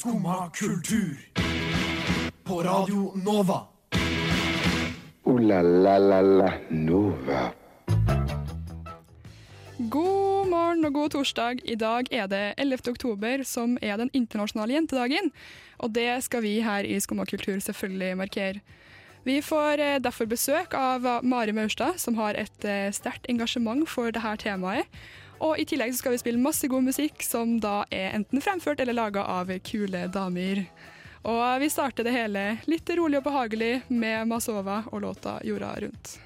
Skumma 0.00 0.50
kultur. 0.50 1.16
På 2.44 2.62
Radio 2.62 3.12
Nova. 3.24 3.60
O-la-la-la-la 5.24 6.52
Nova. 6.68 7.50
God 9.78 10.48
morgen 10.48 10.84
og 10.84 10.94
god 10.94 11.10
torsdag. 11.10 11.60
I 11.64 11.74
dag 11.74 12.08
er 12.10 12.26
det 12.26 12.54
11. 12.56 12.78
oktober, 12.88 13.44
som 13.44 13.76
er 13.82 14.00
den 14.00 14.10
internasjonale 14.12 14.72
jentedagen. 14.72 15.30
Og 15.78 15.92
det 15.92 16.24
skal 16.24 16.42
vi 16.48 16.56
her 16.64 16.88
i 16.88 16.96
Skumma 17.00 17.28
kultur 17.28 17.60
selvfølgelig 17.60 18.16
markere. 18.16 18.60
Vi 19.24 19.42
får 19.44 19.84
eh, 19.84 20.00
derfor 20.00 20.24
besøk 20.24 20.72
av 20.74 21.04
Mari 21.22 21.52
Maurstad, 21.52 22.00
som 22.00 22.16
har 22.16 22.40
et 22.40 22.64
eh, 22.64 22.88
sterkt 22.88 23.28
engasjement 23.28 23.84
for 23.84 24.08
dette 24.08 24.36
temaet. 24.48 24.88
Og 25.40 25.56
i 25.56 25.64
tillegg 25.64 25.94
skal 25.96 26.12
vi 26.12 26.20
spille 26.20 26.42
masse 26.42 26.68
god 26.68 26.84
musikk 26.84 27.22
som 27.24 27.56
da 27.64 27.84
er 27.88 28.12
enten 28.18 28.42
fremført 28.44 28.80
eller 28.80 28.96
laga 28.96 29.24
av 29.24 29.48
kule 29.64 30.04
damer. 30.12 30.66
Og 31.24 31.44
vi 31.60 31.68
starter 31.72 32.04
det 32.04 32.12
hele 32.12 32.42
litt 32.68 32.90
rolig 32.96 33.20
og 33.20 33.24
behagelig 33.24 33.72
med 33.88 34.28
Masova 34.28 34.82
og 34.92 35.00
låta 35.00 35.40
'Jorda 35.44 35.72
rundt'. 35.80 36.18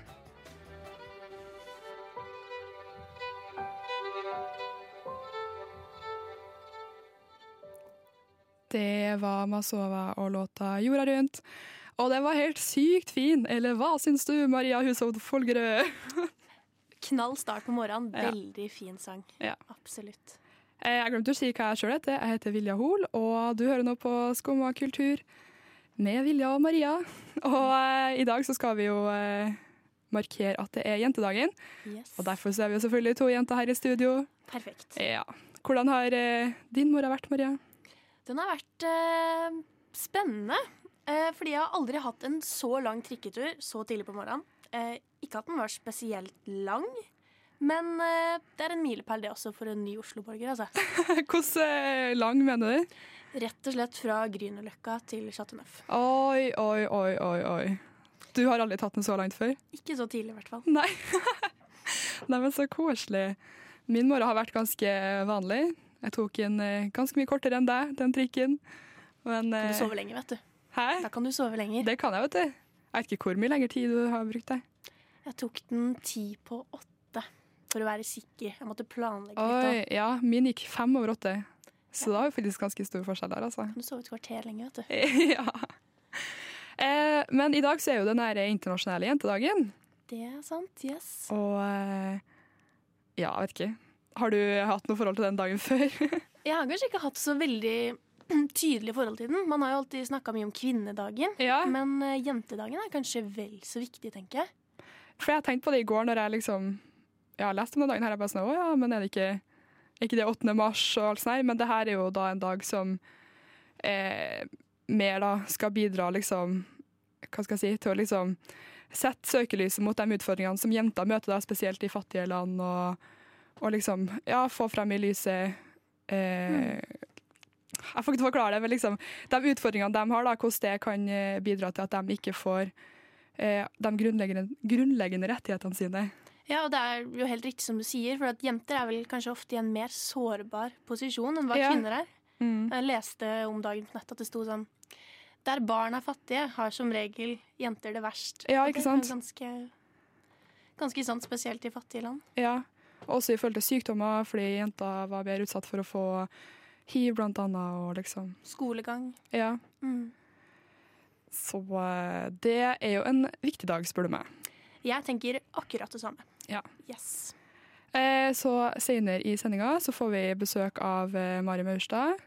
Det 8.70 9.16
var 9.22 9.46
Masova 9.46 10.14
og 10.16 10.30
låta 10.30 10.80
'Jorda 10.80 11.06
rundt'. 11.06 11.40
Og 11.96 12.10
den 12.10 12.22
var 12.22 12.34
helt 12.34 12.58
sykt 12.58 13.10
fin, 13.10 13.46
eller 13.46 13.74
hva 13.78 13.98
syns 13.98 14.24
du, 14.24 14.48
Maria 14.48 14.82
Hushovd 14.82 15.20
Folgerød? 15.22 15.86
Knall 17.08 17.36
start 17.36 17.66
på 17.66 17.72
morgenen. 17.76 18.10
Veldig 18.14 18.68
fin 18.72 18.98
sang. 18.98 19.22
Ja. 19.42 19.54
Absolutt. 19.72 20.38
Eh, 20.84 20.98
Jeg 21.02 21.12
glemte 21.14 21.32
å 21.34 21.38
si 21.38 21.50
hva 21.52 21.70
jeg 21.72 21.82
sjøl 21.82 21.92
heter. 21.96 22.16
Jeg 22.18 22.34
heter 22.38 22.54
Vilja 22.54 22.76
Hol, 22.80 23.04
og 23.12 23.56
du 23.58 23.66
hører 23.68 23.84
nå 23.86 23.94
på 24.00 24.12
Skumma 24.38 24.72
kultur 24.76 25.20
med 25.96 26.24
Vilja 26.26 26.54
og 26.56 26.62
Maria. 26.64 26.96
Og 27.44 27.70
eh, 27.76 28.20
i 28.22 28.24
dag 28.28 28.44
så 28.46 28.54
skal 28.56 28.76
vi 28.78 28.86
jo 28.88 28.98
eh, 29.12 29.52
markere 30.14 30.54
at 30.62 30.72
det 30.78 30.84
er 30.86 31.00
jentedagen, 31.02 31.50
Yes. 31.84 32.12
og 32.18 32.24
derfor 32.28 32.52
så 32.54 32.64
er 32.64 32.70
vi 32.72 32.76
jo 32.78 32.84
selvfølgelig 32.86 33.16
to 33.18 33.26
jenter 33.28 33.58
her 33.58 33.68
i 33.72 33.74
studio. 33.76 34.12
Perfekt. 34.50 34.94
Ja. 35.00 35.24
Hvordan 35.64 35.88
har 35.90 36.14
eh, 36.14 36.52
din 36.72 36.92
mor 36.92 37.02
vært, 37.10 37.26
Maria? 37.32 37.52
Den 38.28 38.38
har 38.40 38.52
vært 38.54 38.86
eh, 38.88 39.58
spennende. 39.96 40.56
Eh, 41.04 41.30
fordi 41.36 41.52
jeg 41.52 41.60
har 41.60 41.74
aldri 41.76 42.00
hatt 42.00 42.24
en 42.24 42.38
så 42.44 42.70
lang 42.80 43.02
trikketur 43.04 43.58
så 43.60 43.82
tidlig 43.84 44.06
på 44.08 44.14
morgenen. 44.16 44.44
Ikke 45.24 45.40
at 45.40 45.48
den 45.48 45.60
var 45.60 45.72
spesielt 45.72 46.34
lang, 46.46 46.86
men 47.64 47.94
eh, 48.02 48.36
det 48.58 48.66
er 48.66 48.74
en 48.74 48.82
milepæl 48.84 49.24
det 49.24 49.30
også 49.32 49.52
for 49.54 49.70
en 49.70 49.84
ny 49.86 49.96
Oslo-borger. 50.00 50.52
Altså. 50.52 50.66
Hvordan 51.30 51.64
eh, 51.64 52.12
lang 52.18 52.42
mener 52.44 52.74
du? 52.74 52.96
Rett 53.44 53.70
og 53.70 53.74
slett 53.74 53.98
fra 53.98 54.20
Grünerløkka 54.30 54.98
til 55.10 55.26
Chateau 55.34 55.58
Neuf. 55.58 55.80
Oi, 55.88 56.50
oi, 56.60 56.84
oi, 56.86 57.12
oi, 57.18 57.38
oi. 57.50 57.76
Du 58.34 58.44
har 58.50 58.62
aldri 58.62 58.78
tatt 58.78 58.94
den 58.98 59.06
så 59.06 59.16
langt 59.18 59.34
før? 59.34 59.54
Ikke 59.74 59.96
så 59.98 60.06
tidlig, 60.10 60.34
i 60.34 60.38
hvert 60.38 60.50
fall. 60.52 60.62
Nei. 60.78 60.88
Nei, 62.30 62.38
men 62.38 62.52
så 62.54 62.68
koselig. 62.70 63.32
Min 63.90 64.10
morgen 64.10 64.26
har 64.28 64.38
vært 64.38 64.54
ganske 64.54 64.92
vanlig. 65.28 65.62
Jeg 66.04 66.16
tok 66.18 66.36
den 66.42 66.60
eh, 66.62 66.90
ganske 66.94 67.18
mye 67.18 67.30
kortere 67.30 67.58
enn 67.58 67.70
deg, 67.70 67.94
den 67.98 68.12
trikken. 68.14 68.58
Men 69.24 69.54
Kan 69.54 69.72
du 69.72 69.78
sove 69.78 69.96
lenger, 69.96 70.20
vet 70.20 70.36
du. 70.36 70.46
Hæ? 70.74 70.88
Da 71.06 71.08
kan 71.12 71.24
du 71.24 71.32
sove 71.32 71.56
lenger. 71.56 71.86
Det 71.86 71.96
kan 72.00 72.12
jeg, 72.12 72.28
vet 72.28 72.36
du. 72.36 72.54
Jeg 72.94 73.02
vet 73.06 73.16
ikke 73.16 73.30
hvor 73.30 73.40
mye 73.40 73.50
lengre 73.50 73.72
tid 73.72 73.90
du 73.90 74.04
har 74.12 74.26
brukt 74.28 74.50
det. 74.52 74.60
Jeg 75.24 75.36
tok 75.40 75.60
den 75.70 75.94
ti 76.04 76.24
på 76.44 76.60
åtte 76.74 77.22
for 77.72 77.82
å 77.82 77.88
være 77.88 78.04
sikker. 78.06 78.54
Jeg 78.60 78.68
måtte 78.68 78.84
planlegge 78.86 79.34
litt. 79.34 79.64
Oi, 79.64 79.78
da. 79.80 79.94
ja, 79.96 80.08
min 80.22 80.50
gikk 80.50 80.66
fem 80.70 80.92
over 81.00 81.14
åtte. 81.14 81.32
Så 81.94 82.10
det 82.10 82.16
var 82.18 82.28
jo 82.28 82.34
faktisk 82.34 82.62
ganske 82.64 82.84
stor 82.86 83.04
forskjell 83.06 83.30
der, 83.30 83.46
altså. 83.46 83.64
Kan 83.70 83.78
du 83.78 83.86
sove 83.86 84.02
et 84.02 84.10
kvarter 84.10 84.46
lenge, 84.48 84.66
vet 84.66 84.82
du. 84.82 84.84
ja. 85.36 85.46
Eh, 86.74 87.22
men 87.30 87.54
i 87.54 87.62
dag 87.62 87.80
så 87.82 87.92
er 87.92 88.00
jo 88.00 88.08
den 88.08 88.20
her 88.22 88.40
internasjonale 88.44 89.06
jentedagen. 89.08 89.68
Det 90.10 90.20
er 90.26 90.40
sant, 90.44 90.72
yes. 90.84 91.10
Og 91.34 91.54
eh, 91.62 92.18
ja, 93.16 93.30
jeg 93.30 93.44
vet 93.46 93.54
ikke. 93.54 93.70
Har 94.20 94.34
du 94.34 94.40
hatt 94.68 94.90
noe 94.90 94.98
forhold 94.98 95.18
til 95.18 95.28
den 95.28 95.38
dagen 95.38 95.62
før? 95.68 95.86
Jeg 96.44 96.52
har 96.58 96.66
kanskje 96.68 96.90
ikke 96.90 97.04
hatt 97.06 97.22
så 97.22 97.36
veldig 97.38 97.78
tydelig 98.60 98.94
forhold 98.96 99.18
til 99.22 99.30
den. 99.30 99.46
Man 99.50 99.62
har 99.64 99.74
jo 99.76 99.80
alltid 99.84 100.10
snakka 100.10 100.34
mye 100.36 100.48
om 100.50 100.52
kvinnedagen. 100.54 101.38
ja. 101.42 101.62
Men 101.70 101.96
eh, 102.04 102.20
jentedagen 102.26 102.82
er 102.82 102.92
kanskje 102.92 103.24
vel 103.38 103.56
så 103.66 103.82
viktig, 103.82 104.12
tenker 104.18 104.42
jeg. 104.44 104.52
For 105.22 105.34
jeg 105.34 105.44
tenkte 105.46 105.68
på 105.68 105.74
det 105.74 105.84
i 105.84 105.88
går 105.88 106.08
når 106.08 106.22
jeg 106.22 106.36
liksom 106.38 106.74
Ja, 107.38 107.50
leste 107.50 107.76
om 107.76 107.82
den 107.82 107.90
dagen 107.90 108.04
her. 108.06 108.14
Jeg 108.14 108.20
bare 108.20 108.30
sånn, 108.30 108.46
å 108.46 108.54
ja, 108.54 108.66
men 108.78 108.92
er 108.94 109.02
det 109.02 109.08
ikke, 109.10 109.30
er 109.98 110.06
ikke 110.06 110.18
det 110.20 110.26
8. 110.30 110.52
mars 110.54 110.82
og 111.00 111.08
alt 111.08 111.22
sånt 111.22 111.34
her? 111.34 111.46
Men 111.48 111.58
det 111.58 111.66
her 111.66 111.88
er 111.88 111.96
jo 111.98 112.04
da 112.14 112.28
en 112.30 112.42
dag 112.42 112.62
som 112.62 112.92
eh, 113.82 114.44
mer 114.86 115.18
da 115.20 115.32
skal 115.50 115.74
bidra 115.74 116.10
liksom 116.14 116.60
Hva 117.26 117.42
skal 117.42 117.56
jeg 117.56 117.62
si? 117.64 117.82
Til 117.82 117.94
å 117.94 117.98
liksom 117.98 118.36
sette 118.94 119.26
søkelyset 119.26 119.82
mot 119.82 119.96
de 119.98 120.14
utfordringene 120.14 120.60
som 120.60 120.72
jenter 120.72 121.08
møter, 121.08 121.32
da, 121.32 121.40
spesielt 121.42 121.82
i 121.82 121.90
fattige 121.90 122.28
land, 122.30 122.60
og, 122.62 123.08
og 123.58 123.74
liksom 123.74 124.06
ja, 124.22 124.44
få 124.46 124.68
frem 124.70 124.94
i 124.94 125.00
lyset 125.02 125.56
eh, 126.14 126.78
Jeg 126.78 128.04
får 128.06 128.14
ikke 128.14 128.28
forklare 128.28 128.54
det, 128.54 128.62
men 128.62 128.70
liksom 128.70 128.98
de 129.32 129.50
utfordringene 129.50 129.94
de 129.96 130.14
har, 130.14 130.28
da, 130.28 130.36
hvordan 130.38 130.62
det 130.68 130.76
kan 130.84 131.08
eh, 131.08 131.40
bidra 131.42 131.72
til 131.74 131.88
at 131.88 131.96
de 131.98 132.18
ikke 132.18 132.36
får 132.38 132.70
de 133.36 133.90
grunnleggende, 133.98 134.48
grunnleggende 134.62 135.28
rettighetene 135.28 135.74
sine. 135.74 136.04
Ja, 136.46 136.64
og 136.66 136.70
det 136.74 136.78
er 136.78 137.04
jo 137.08 137.26
helt 137.26 137.44
riktig 137.46 137.64
som 137.64 137.78
du 137.80 137.84
sier, 137.84 138.18
for 138.20 138.28
at 138.34 138.42
jenter 138.44 138.76
er 138.76 138.86
vel 138.90 139.06
kanskje 139.08 139.32
ofte 139.32 139.56
i 139.56 139.58
en 139.62 139.72
mer 139.72 139.88
sårbar 139.88 140.74
posisjon 140.86 141.38
enn 141.40 141.48
hva 141.48 141.56
Ja. 141.56 141.70
kvinner 141.72 142.00
er. 142.02 142.06
Jeg 142.44 142.84
leste 142.84 143.28
om 143.48 143.62
dagen 143.62 143.86
på 143.86 143.94
nett 143.96 144.12
at 144.12 144.18
det 144.18 144.26
sto 144.26 144.44
sånn 144.44 144.66
Der 145.44 145.60
barn 145.60 145.94
er 145.94 146.00
fattige, 146.00 146.48
har 146.48 146.70
som 146.70 146.90
regel 146.90 147.38
jenter 147.60 147.92
det 147.92 148.00
verst. 148.02 148.46
Ja, 148.48 148.64
ikke 148.66 148.80
sant? 148.80 149.04
Ganske, 149.04 149.70
ganske 150.78 151.04
sant, 151.04 151.22
spesielt 151.22 151.64
i 151.64 151.70
fattige 151.70 152.02
land. 152.02 152.20
Ja. 152.36 152.62
Også 153.06 153.34
i 153.34 153.36
forhold 153.36 153.54
til 153.58 153.62
sykdommer, 153.80 154.24
fordi 154.24 154.56
jenter 154.56 155.06
var 155.10 155.24
mer 155.24 155.40
utsatt 155.44 155.66
for 155.66 155.82
å 155.82 155.84
få 155.84 156.28
hiv, 156.86 157.14
blant 157.14 157.38
annet, 157.38 157.76
og 157.76 157.96
liksom 157.96 158.34
Skolegang. 158.42 159.10
Ja. 159.32 159.58
Mm. 159.82 160.12
Så 161.34 161.60
eh, 161.82 162.28
det 162.44 162.60
er 162.78 162.92
jo 162.98 163.04
en 163.08 163.24
viktig 163.44 163.68
dag, 163.70 163.86
spør 163.88 164.08
du 164.08 164.14
meg. 164.16 164.28
Jeg 164.84 165.04
tenker 165.06 165.40
akkurat 165.56 165.90
det 165.90 166.00
samme. 166.02 166.24
Ja. 166.50 166.60
Yes. 166.90 167.34
Eh, 167.94 168.30
så 168.36 168.70
senere 168.82 169.22
i 169.22 169.36
sendinga 169.40 169.78
så 169.80 169.94
får 169.94 170.10
vi 170.12 170.22
besøk 170.44 170.80
av 170.84 171.14
eh, 171.16 171.40
Mari 171.46 171.64
Maurstad. 171.66 172.20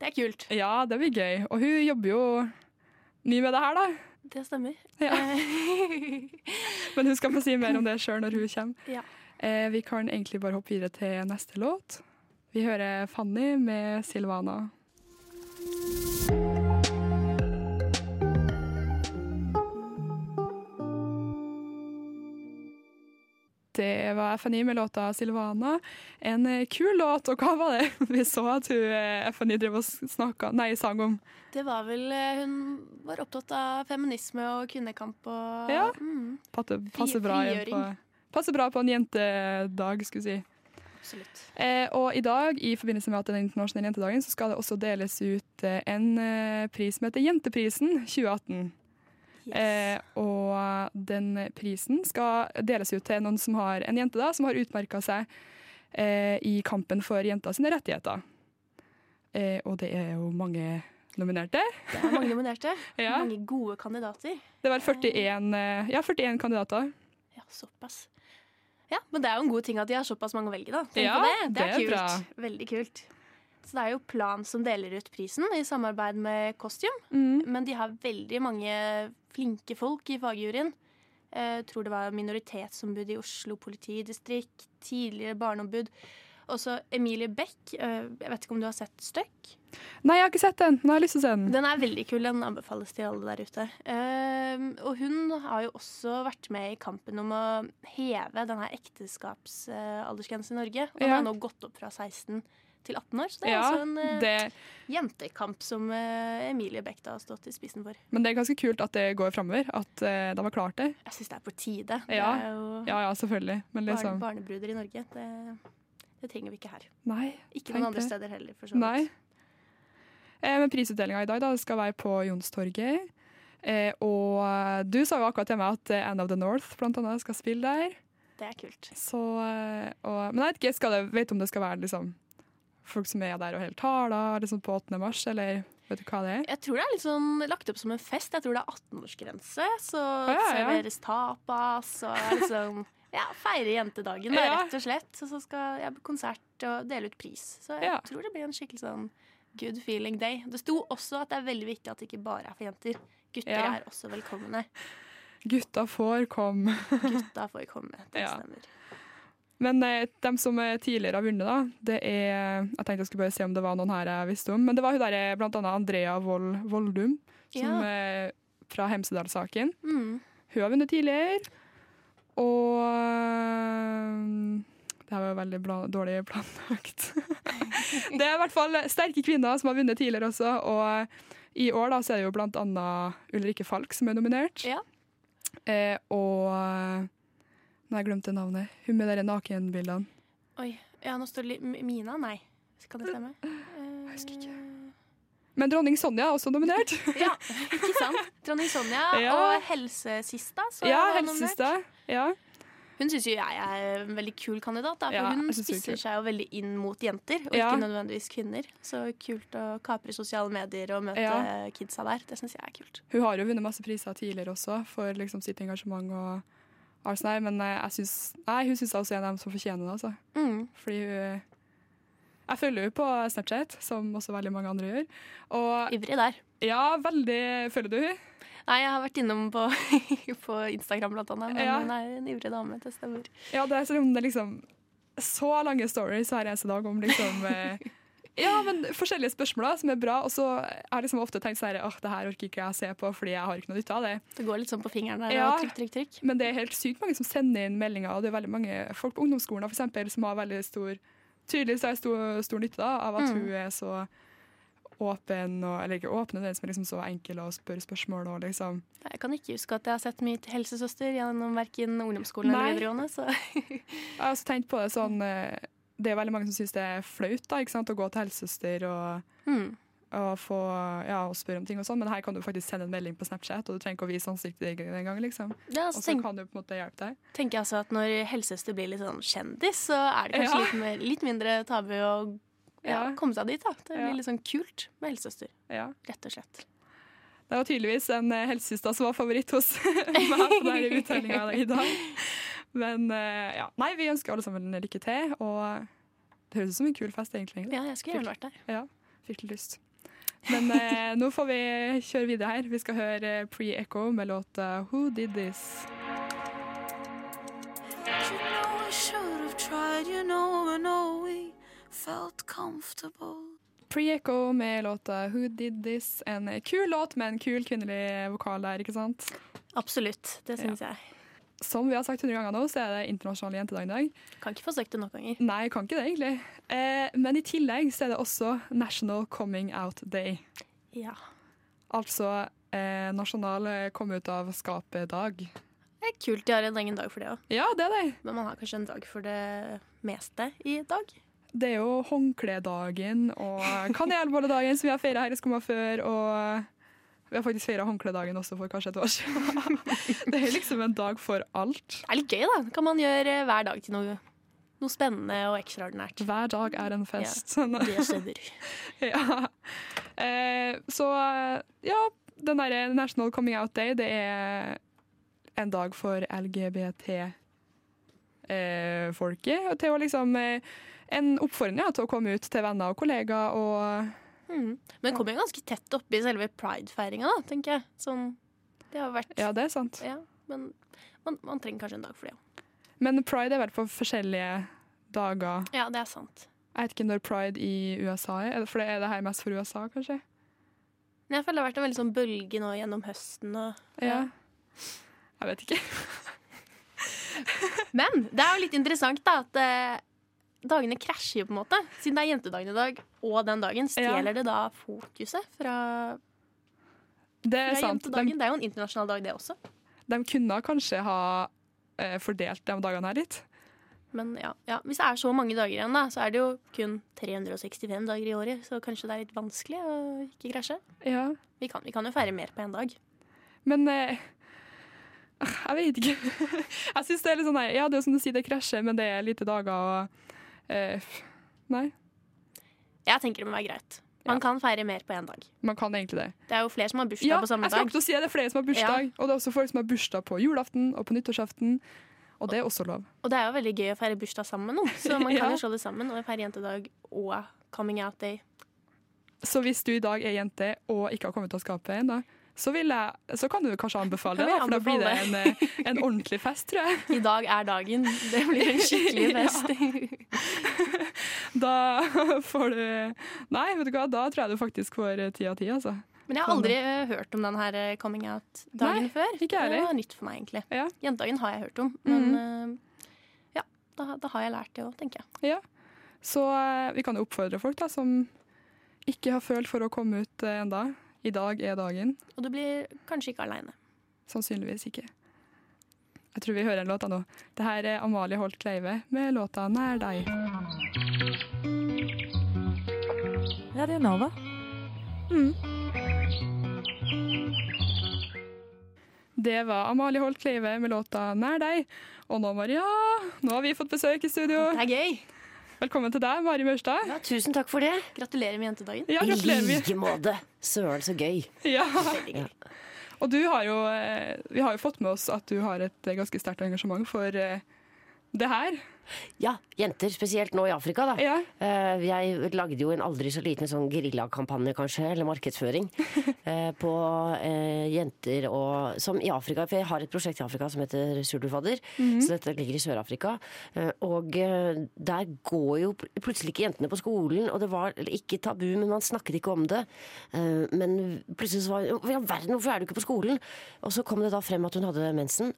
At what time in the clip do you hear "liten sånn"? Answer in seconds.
523.44-523.88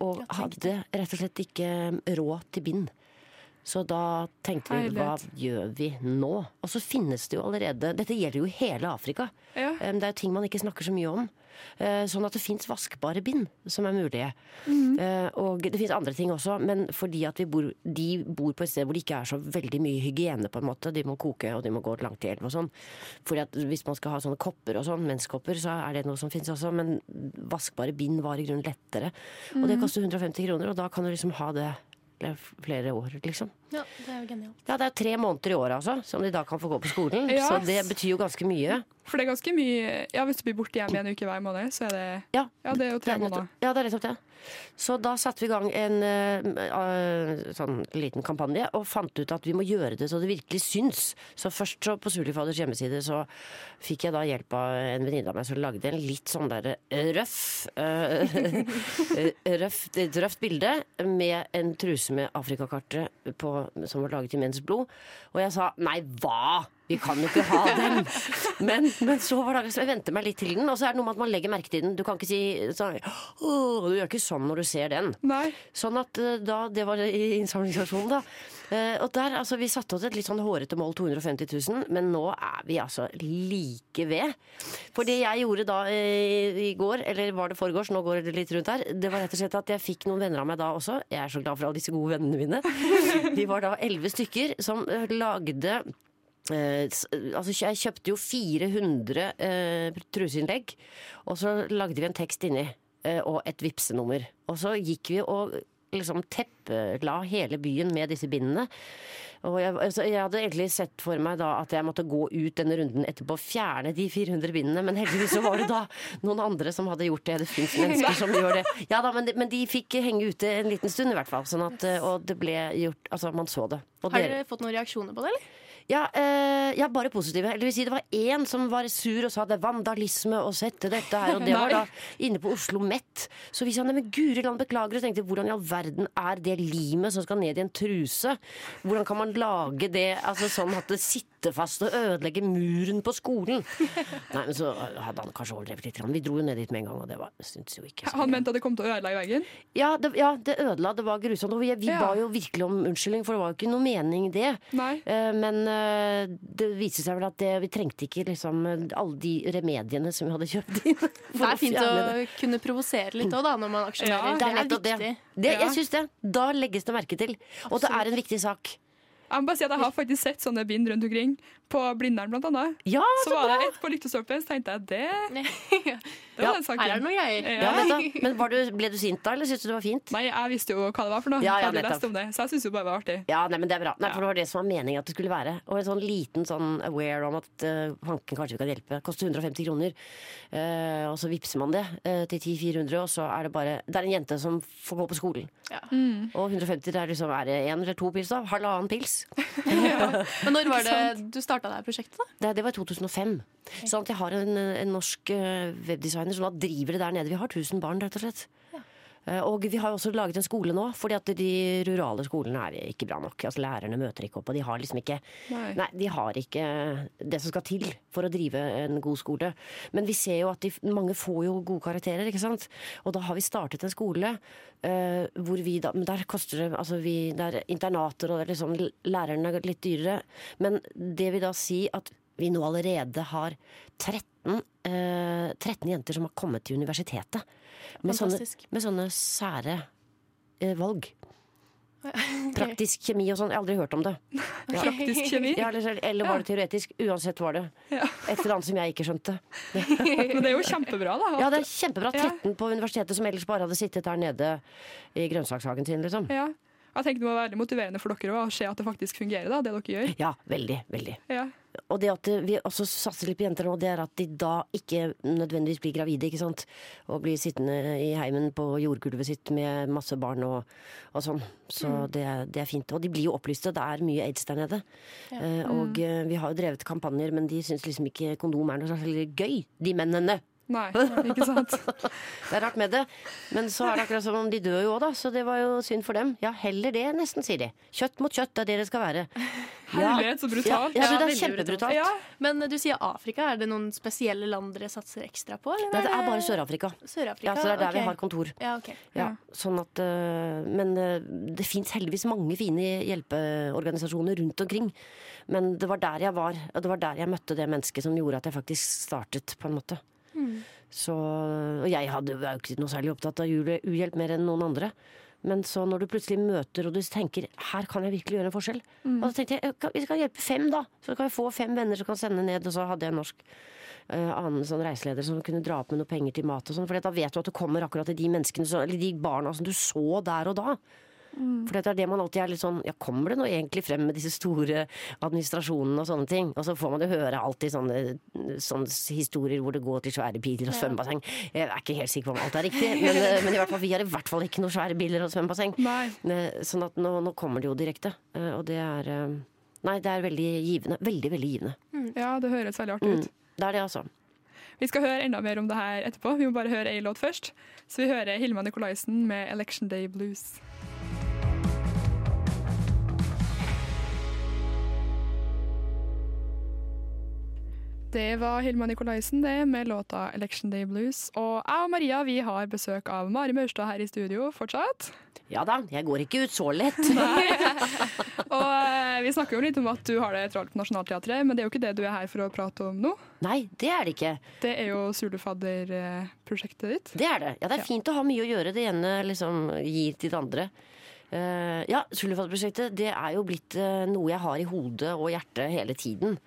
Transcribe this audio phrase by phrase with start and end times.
[0.00, 1.70] og hadde rett og slett ikke
[2.18, 2.92] råd til bind.
[3.66, 6.34] Så da tenkte vi hva gjør vi nå?
[6.62, 9.26] Og så finnes det jo allerede Dette gjelder jo hele Afrika.
[9.58, 9.72] Ja.
[9.80, 11.26] Det er jo ting man ikke snakker så mye om.
[11.80, 14.28] Eh, Sånn at det fins vaskbare bind som er mulige.
[14.68, 18.62] Eh, Og det fins andre ting også, men fordi at vi bor, de bor på
[18.66, 20.92] et sted hvor det ikke er så veldig mye hygiene, på en måte.
[20.92, 22.70] De må koke, og de må gå langt i elv og sånn.
[23.26, 26.20] Fordi at hvis man skal ha sånne kopper og sånn, menskopper, så er det noe
[26.20, 26.70] som fins også.
[26.76, 27.00] Men
[27.50, 29.10] vaskbare bind var i grunnen lettere.
[29.56, 31.72] Og det koster 150 kroner, og da kan du liksom ha det
[32.64, 33.50] flere år, liksom.
[33.72, 34.60] Ja, det er jo genialt.
[34.68, 36.88] Ja, det er tre måneder i året altså, som de da kan få gå på
[36.88, 37.28] skolen.
[37.30, 37.44] Yes.
[37.48, 38.80] Så det betyr jo ganske mye.
[39.06, 41.74] For det er ganske mye Ja, hvis du blir borte hjemme en uke hver måned,
[41.76, 43.48] så er det Ja, Ja, det er jo tre er måneder.
[43.62, 44.16] Ja, det er nettopp det.
[44.76, 49.46] Så da satte vi i gang en uh, sånn liten kampanje og fant ut at
[49.48, 51.06] vi må gjøre det så det virkelig syns.
[51.38, 53.22] Så først så på Sulifaders hjemmeside så
[53.82, 56.76] fikk jeg da hjelp av en venninne av meg som lagde en litt sånn derre
[57.16, 57.38] røff
[57.78, 58.36] eh,
[59.62, 60.72] røft, Et røft bilde
[61.04, 64.90] med en truse med Afrikakartet som var laget i menns blod.
[65.34, 66.66] Og jeg sa nei, hva?
[66.86, 68.02] Vi kan jo ikke ha den!
[68.66, 70.94] Men, men så var det, så jeg venter meg litt til den, og så er
[70.94, 71.96] det noe med at man legger merke til den.
[71.98, 72.40] Du kan ikke si
[72.76, 75.14] sånn du gjør ikke sånn når du ser den.
[75.26, 75.48] Nei.
[75.76, 78.22] Sånn at eh, da, Det var i innsamlingsstasjonen, da.
[78.70, 82.10] Eh, og der, altså, Vi satte oss et litt sånn hårete mål, 250 000, men
[82.14, 84.34] nå er vi altså like ved.
[84.96, 88.34] For det jeg gjorde da eh, i går, eller var det foregårs, nå går det
[88.36, 90.58] litt rundt her, det var rett og slett at jeg fikk noen venner av meg
[90.62, 90.98] da også.
[91.12, 92.62] Jeg er så glad for alle disse gode vennene mine.
[93.38, 94.82] Vi var da elleve stykker som
[95.14, 95.78] lagde
[96.54, 96.86] Eh,
[97.36, 100.76] altså jeg kjøpte jo 400 eh, truseinnlegg,
[101.26, 102.66] og så lagde vi en tekst inni,
[103.06, 104.28] eh, og et vipsenummer.
[104.50, 105.56] Og så gikk vi og
[105.96, 108.66] liksom teppela hele byen med disse bindene.
[109.46, 112.56] Og jeg, altså jeg hadde egentlig sett for meg da at jeg måtte gå ut
[112.58, 115.84] denne runden etterpå og fjerne de 400 bindene, men heldigvis så var det da
[116.26, 117.36] noen andre som hadde gjort det.
[117.44, 118.64] Det fins mennesker som gjør det.
[118.90, 121.46] Ja da, men de, men de fikk henge ute en liten stund i hvert fall.
[121.48, 123.78] Sånn at, eh, og det ble gjort Altså, man så det.
[124.02, 125.55] Og Har dere- dere fått noen reaksjoner på det, eller?
[125.88, 127.52] Ja, eh, ja, bare positive.
[127.54, 130.50] Eller vil si, det var én som var sur og sa det er vandalisme å
[130.56, 131.82] sette dette her, og det var da
[132.26, 133.28] inne på Oslo Met.
[133.54, 136.42] Så vi sa nei, men guri land, beklager, og tenkte hvordan i all verden er
[136.42, 138.34] det limet som skal ned i en truse?
[138.82, 143.14] Hvordan kan man lage det altså sånn at det sitter fast og ødelegger muren på
[143.14, 143.62] skolen?
[144.34, 146.02] Nei, men så hadde han kanskje overdrevet litt.
[146.16, 148.24] Vi dro jo ned dit med en gang, og det var, syntes jo ikke sånn.
[148.24, 149.46] Han mente at det kom til å ødelegge veggen.
[149.78, 150.94] ja det, ja, det ødela.
[150.98, 151.54] Det var grusomt.
[151.54, 152.00] Og vi, vi Ja.
[152.02, 154.52] ba jo virkelig om unnskyldning, for det var jo ikke noe mening i det.
[154.74, 154.92] Nei.
[155.06, 155.62] Eh, Men
[156.60, 160.34] det viser seg vel at det, vi trengte ikke liksom alle de remediene som vi
[160.36, 160.96] hadde kjøpt inn.
[161.36, 164.26] for Det er fint å å kunne provosere litt òg, da, når man aksjonerer.
[164.26, 165.12] Ja, Det er det er viktig.
[165.46, 166.02] det jeg syns det.
[166.38, 167.36] Da legges det merke til.
[167.70, 168.76] Og det er en viktig sak.
[169.26, 171.32] Jeg må bare si at jeg har faktisk sett sånne bind rundt omkring.
[171.68, 172.78] På Blindern, blant annet.
[172.86, 175.42] Ja, Så var det et på Lyktestolpen, så tenkte jeg det, det
[175.90, 175.96] Ja,
[176.38, 176.82] var den saken.
[176.82, 177.48] Her er det noe greier.
[177.58, 177.72] Ja.
[177.90, 177.98] ja.
[178.24, 180.12] Men var du, ble du sint da, eller syntes du det var fint?
[180.14, 181.42] Nei, jeg visste jo hva det var for noe.
[181.42, 183.18] Ja, ja, jeg hadde lest om det, så jeg syntes jo bare det var artig.
[183.32, 183.96] Ja, nei, men det er bra.
[183.98, 185.56] Nei, for det var det som var meningen at det skulle være.
[185.66, 189.00] Og en sånn liten sånn aware om at uh, banken kanskje kan hjelpe.
[189.06, 189.98] Koster 150 kroner.
[190.54, 193.98] Uh, og så vippser man det uh, til 10-400, og så er det bare Det
[193.98, 195.50] er en jente som får gå på skolen.
[195.66, 195.82] Ja.
[196.38, 198.44] Og 150 det er liksom Er det én eller to pils, da?
[198.46, 199.24] Halvannen pils.
[200.44, 201.00] Men når var det
[201.34, 202.26] du starta det her prosjektet, da?
[202.44, 203.34] Det, det var i 2005.
[203.86, 207.32] Sånn at jeg har en, en norsk eh, webdesigner som da driver det der nede.
[207.32, 208.46] Vi har 1000 barn, rett og slett.
[209.26, 211.50] Eh, Og vi har jo også laget en skole nå, fordi at de
[211.88, 213.46] rurale skolene er ikke bra nok.
[213.48, 215.18] Altså Lærerne møter ikke opp, og de har liksom ikke
[215.50, 215.72] Nei.
[215.78, 216.64] Nei, de har ikke
[217.18, 219.52] det som skal til for å drive en god skole.
[219.96, 222.68] Men vi ser jo at de, mange får jo gode karakterer, ikke sant.
[223.04, 226.66] Og da har vi startet en skole uh, hvor vi da Men der koster det
[226.76, 228.74] Altså vi Det er internater, og liksom
[229.08, 230.20] lærerne er litt dyrere.
[230.62, 233.56] Men det vil da si at vi nå allerede har
[233.98, 237.44] 13, eh, 13 jenter som har kommet til universitetet.
[238.02, 238.40] Med sånne,
[238.70, 239.78] med sånne sære
[240.60, 241.08] eh, valg.
[242.56, 243.50] Praktisk kjemi og sånn.
[243.50, 244.16] Jeg har aldri hørt om det.
[244.66, 244.80] Ja.
[244.82, 245.52] Praktisk kjemi.
[245.54, 246.90] Ja, eller, eller var det teoretisk?
[246.98, 247.60] Uansett var det.
[247.92, 249.36] Et eller annet som jeg ikke skjønte.
[249.76, 251.28] Men det er jo kjempebra, da.
[251.38, 252.10] Ja, det er kjempebra.
[252.10, 252.32] Ja.
[252.34, 254.48] 13 på universitetet som ellers bare hadde sittet der nede
[255.14, 256.26] i grønnsakshagen sin, liksom.
[256.34, 256.48] Ja.
[256.96, 259.46] Jeg tenker det må være veldig motiverende for dere å se at det faktisk fungerer,
[259.52, 260.12] da, det dere gjør.
[260.18, 261.16] Ja, veldig, veldig.
[261.30, 261.46] Ja.
[261.92, 264.54] Og det at vi også satser litt på jenter nå, det er at de da
[264.76, 266.64] ikke nødvendigvis blir gravide, ikke sant.
[267.12, 270.64] Og blir sittende i heimen på jordgulvet sitt med masse barn og,
[271.12, 271.42] og sånn.
[271.68, 272.92] Så det, er- det er fint.
[272.96, 273.72] Og de blir jo opplyste.
[273.76, 274.82] Det er mye aids der nede.
[275.34, 278.82] Eh, og eh, vi har jo drevet kampanjer, men de syns liksom ikke kondom er
[278.84, 280.40] noe særlig gøy, de mennene.
[280.66, 280.88] Nei,
[281.30, 281.76] ikke sant.
[282.50, 283.04] Det er rart med det.
[283.54, 285.10] Men så er det akkurat som om de dør jo òg, da.
[285.14, 286.32] Så det var jo synd for dem.
[286.42, 287.68] Ja, heller det, nesten, sier de.
[287.94, 289.22] Kjøtt mot kjøtt, det er det det skal være.
[289.92, 290.96] Herlighet, så brutalt.
[290.98, 291.94] Ja, det er kjempebrutalt.
[291.94, 292.06] Ja.
[292.42, 293.50] Men eh, du sier Afrika.
[293.52, 295.74] Er det noen spesielle land dere satser ekstra på?
[295.76, 296.90] Eller Nei, det er bare Sør-Afrika.
[297.02, 297.50] Sør-Afrika?
[297.52, 298.50] Ja, så det er der vi har kontor.
[298.62, 298.96] Ja, okay.
[299.16, 304.90] Ja, sånn at, øh, men øh, det fins heldigvis mange fine hjelpeorganisasjoner rundt omkring.
[305.52, 308.16] Men det var der jeg var, og det var der jeg møtte det mennesket som
[308.18, 310.00] gjorde at jeg faktisk startet, på en måte.
[310.96, 311.14] Så,
[311.82, 314.90] og jeg hadde, var jo ikke noe særlig opptatt av uhjelp mer enn noen andre.
[315.46, 318.54] Men så når du plutselig møter og du tenker her kan jeg virkelig gjøre en
[318.56, 318.80] forskjell.
[319.22, 320.84] Og så tenkte jeg «Jeg kan- vi skal hjelpe fem, da.
[321.00, 322.66] Så kan jeg få fem venner som kan sende ned.
[322.66, 323.46] Og så hadde jeg en norsk
[324.10, 326.86] uh, annen sånn reiseleder som kunne dra opp med noe penger til mat og sånn.
[326.90, 329.64] For da vet du at du kommer akkurat til de menneskene, eller de barna som
[329.66, 330.76] du så der og da.
[331.36, 334.06] For det er det man alltid er litt sånn Ja, kommer det nå egentlig frem
[334.06, 334.86] med disse store
[335.20, 336.52] administrasjonene og sånne ting?
[336.56, 337.98] Og så får man jo høre alltid sånne,
[338.62, 341.20] sånne historier hvor det går til svære biler og svømmebasseng.
[341.52, 343.68] Jeg er ikke helt sikker på om alt er riktig, men, eh, men i hvert
[343.68, 345.74] fall, vi har i hvert fall ikke noen svære biler og svømmebasseng.
[345.76, 348.14] Eh, Sånn at nå, nå kommer det jo direkte.
[348.34, 349.12] eh, Og det er
[349.84, 350.96] Nei, det er veldig givende.
[351.04, 351.74] Veldig, veldig givende.
[352.16, 353.18] ja, det høres veldig artig Mm.
[353.20, 353.28] ut.
[353.56, 354.04] Det er det, altså.
[354.80, 356.36] Vi skal høre enda mer om det her etterpå.
[356.38, 357.52] Vi må bare høre ei låt først.
[357.88, 360.58] Så vi hører Hilma Nikolaisen med 'Election Day Blues'.
[368.16, 371.30] Det var Hilma Nikolaisen det, med låta 'Election Day Blues'.
[371.36, 375.10] Og jeg og Maria vi har besøk av Mari Maurstad her i studio fortsatt.
[375.52, 376.96] Ja da, jeg går ikke ut så lett.
[378.56, 381.52] Og eh, vi snakker jo litt om at du har det travelt på Nationaltheatret, men
[381.52, 383.12] det er jo ikke det du er her for å prate om nå.
[383.44, 384.30] Nei, det er det ikke.
[384.64, 387.12] Det er jo Sulefadder-prosjektet ditt.
[387.20, 387.52] Det er det.
[387.60, 388.72] Ja, det er fint å ha mye å gjøre.
[388.72, 390.70] Det ene liksom gir til det andre.
[391.26, 395.68] Uh, ja, Sullivan-prosjektet det er jo blitt uh, noe jeg har i hodet og hjertet
[395.74, 396.40] hele tiden.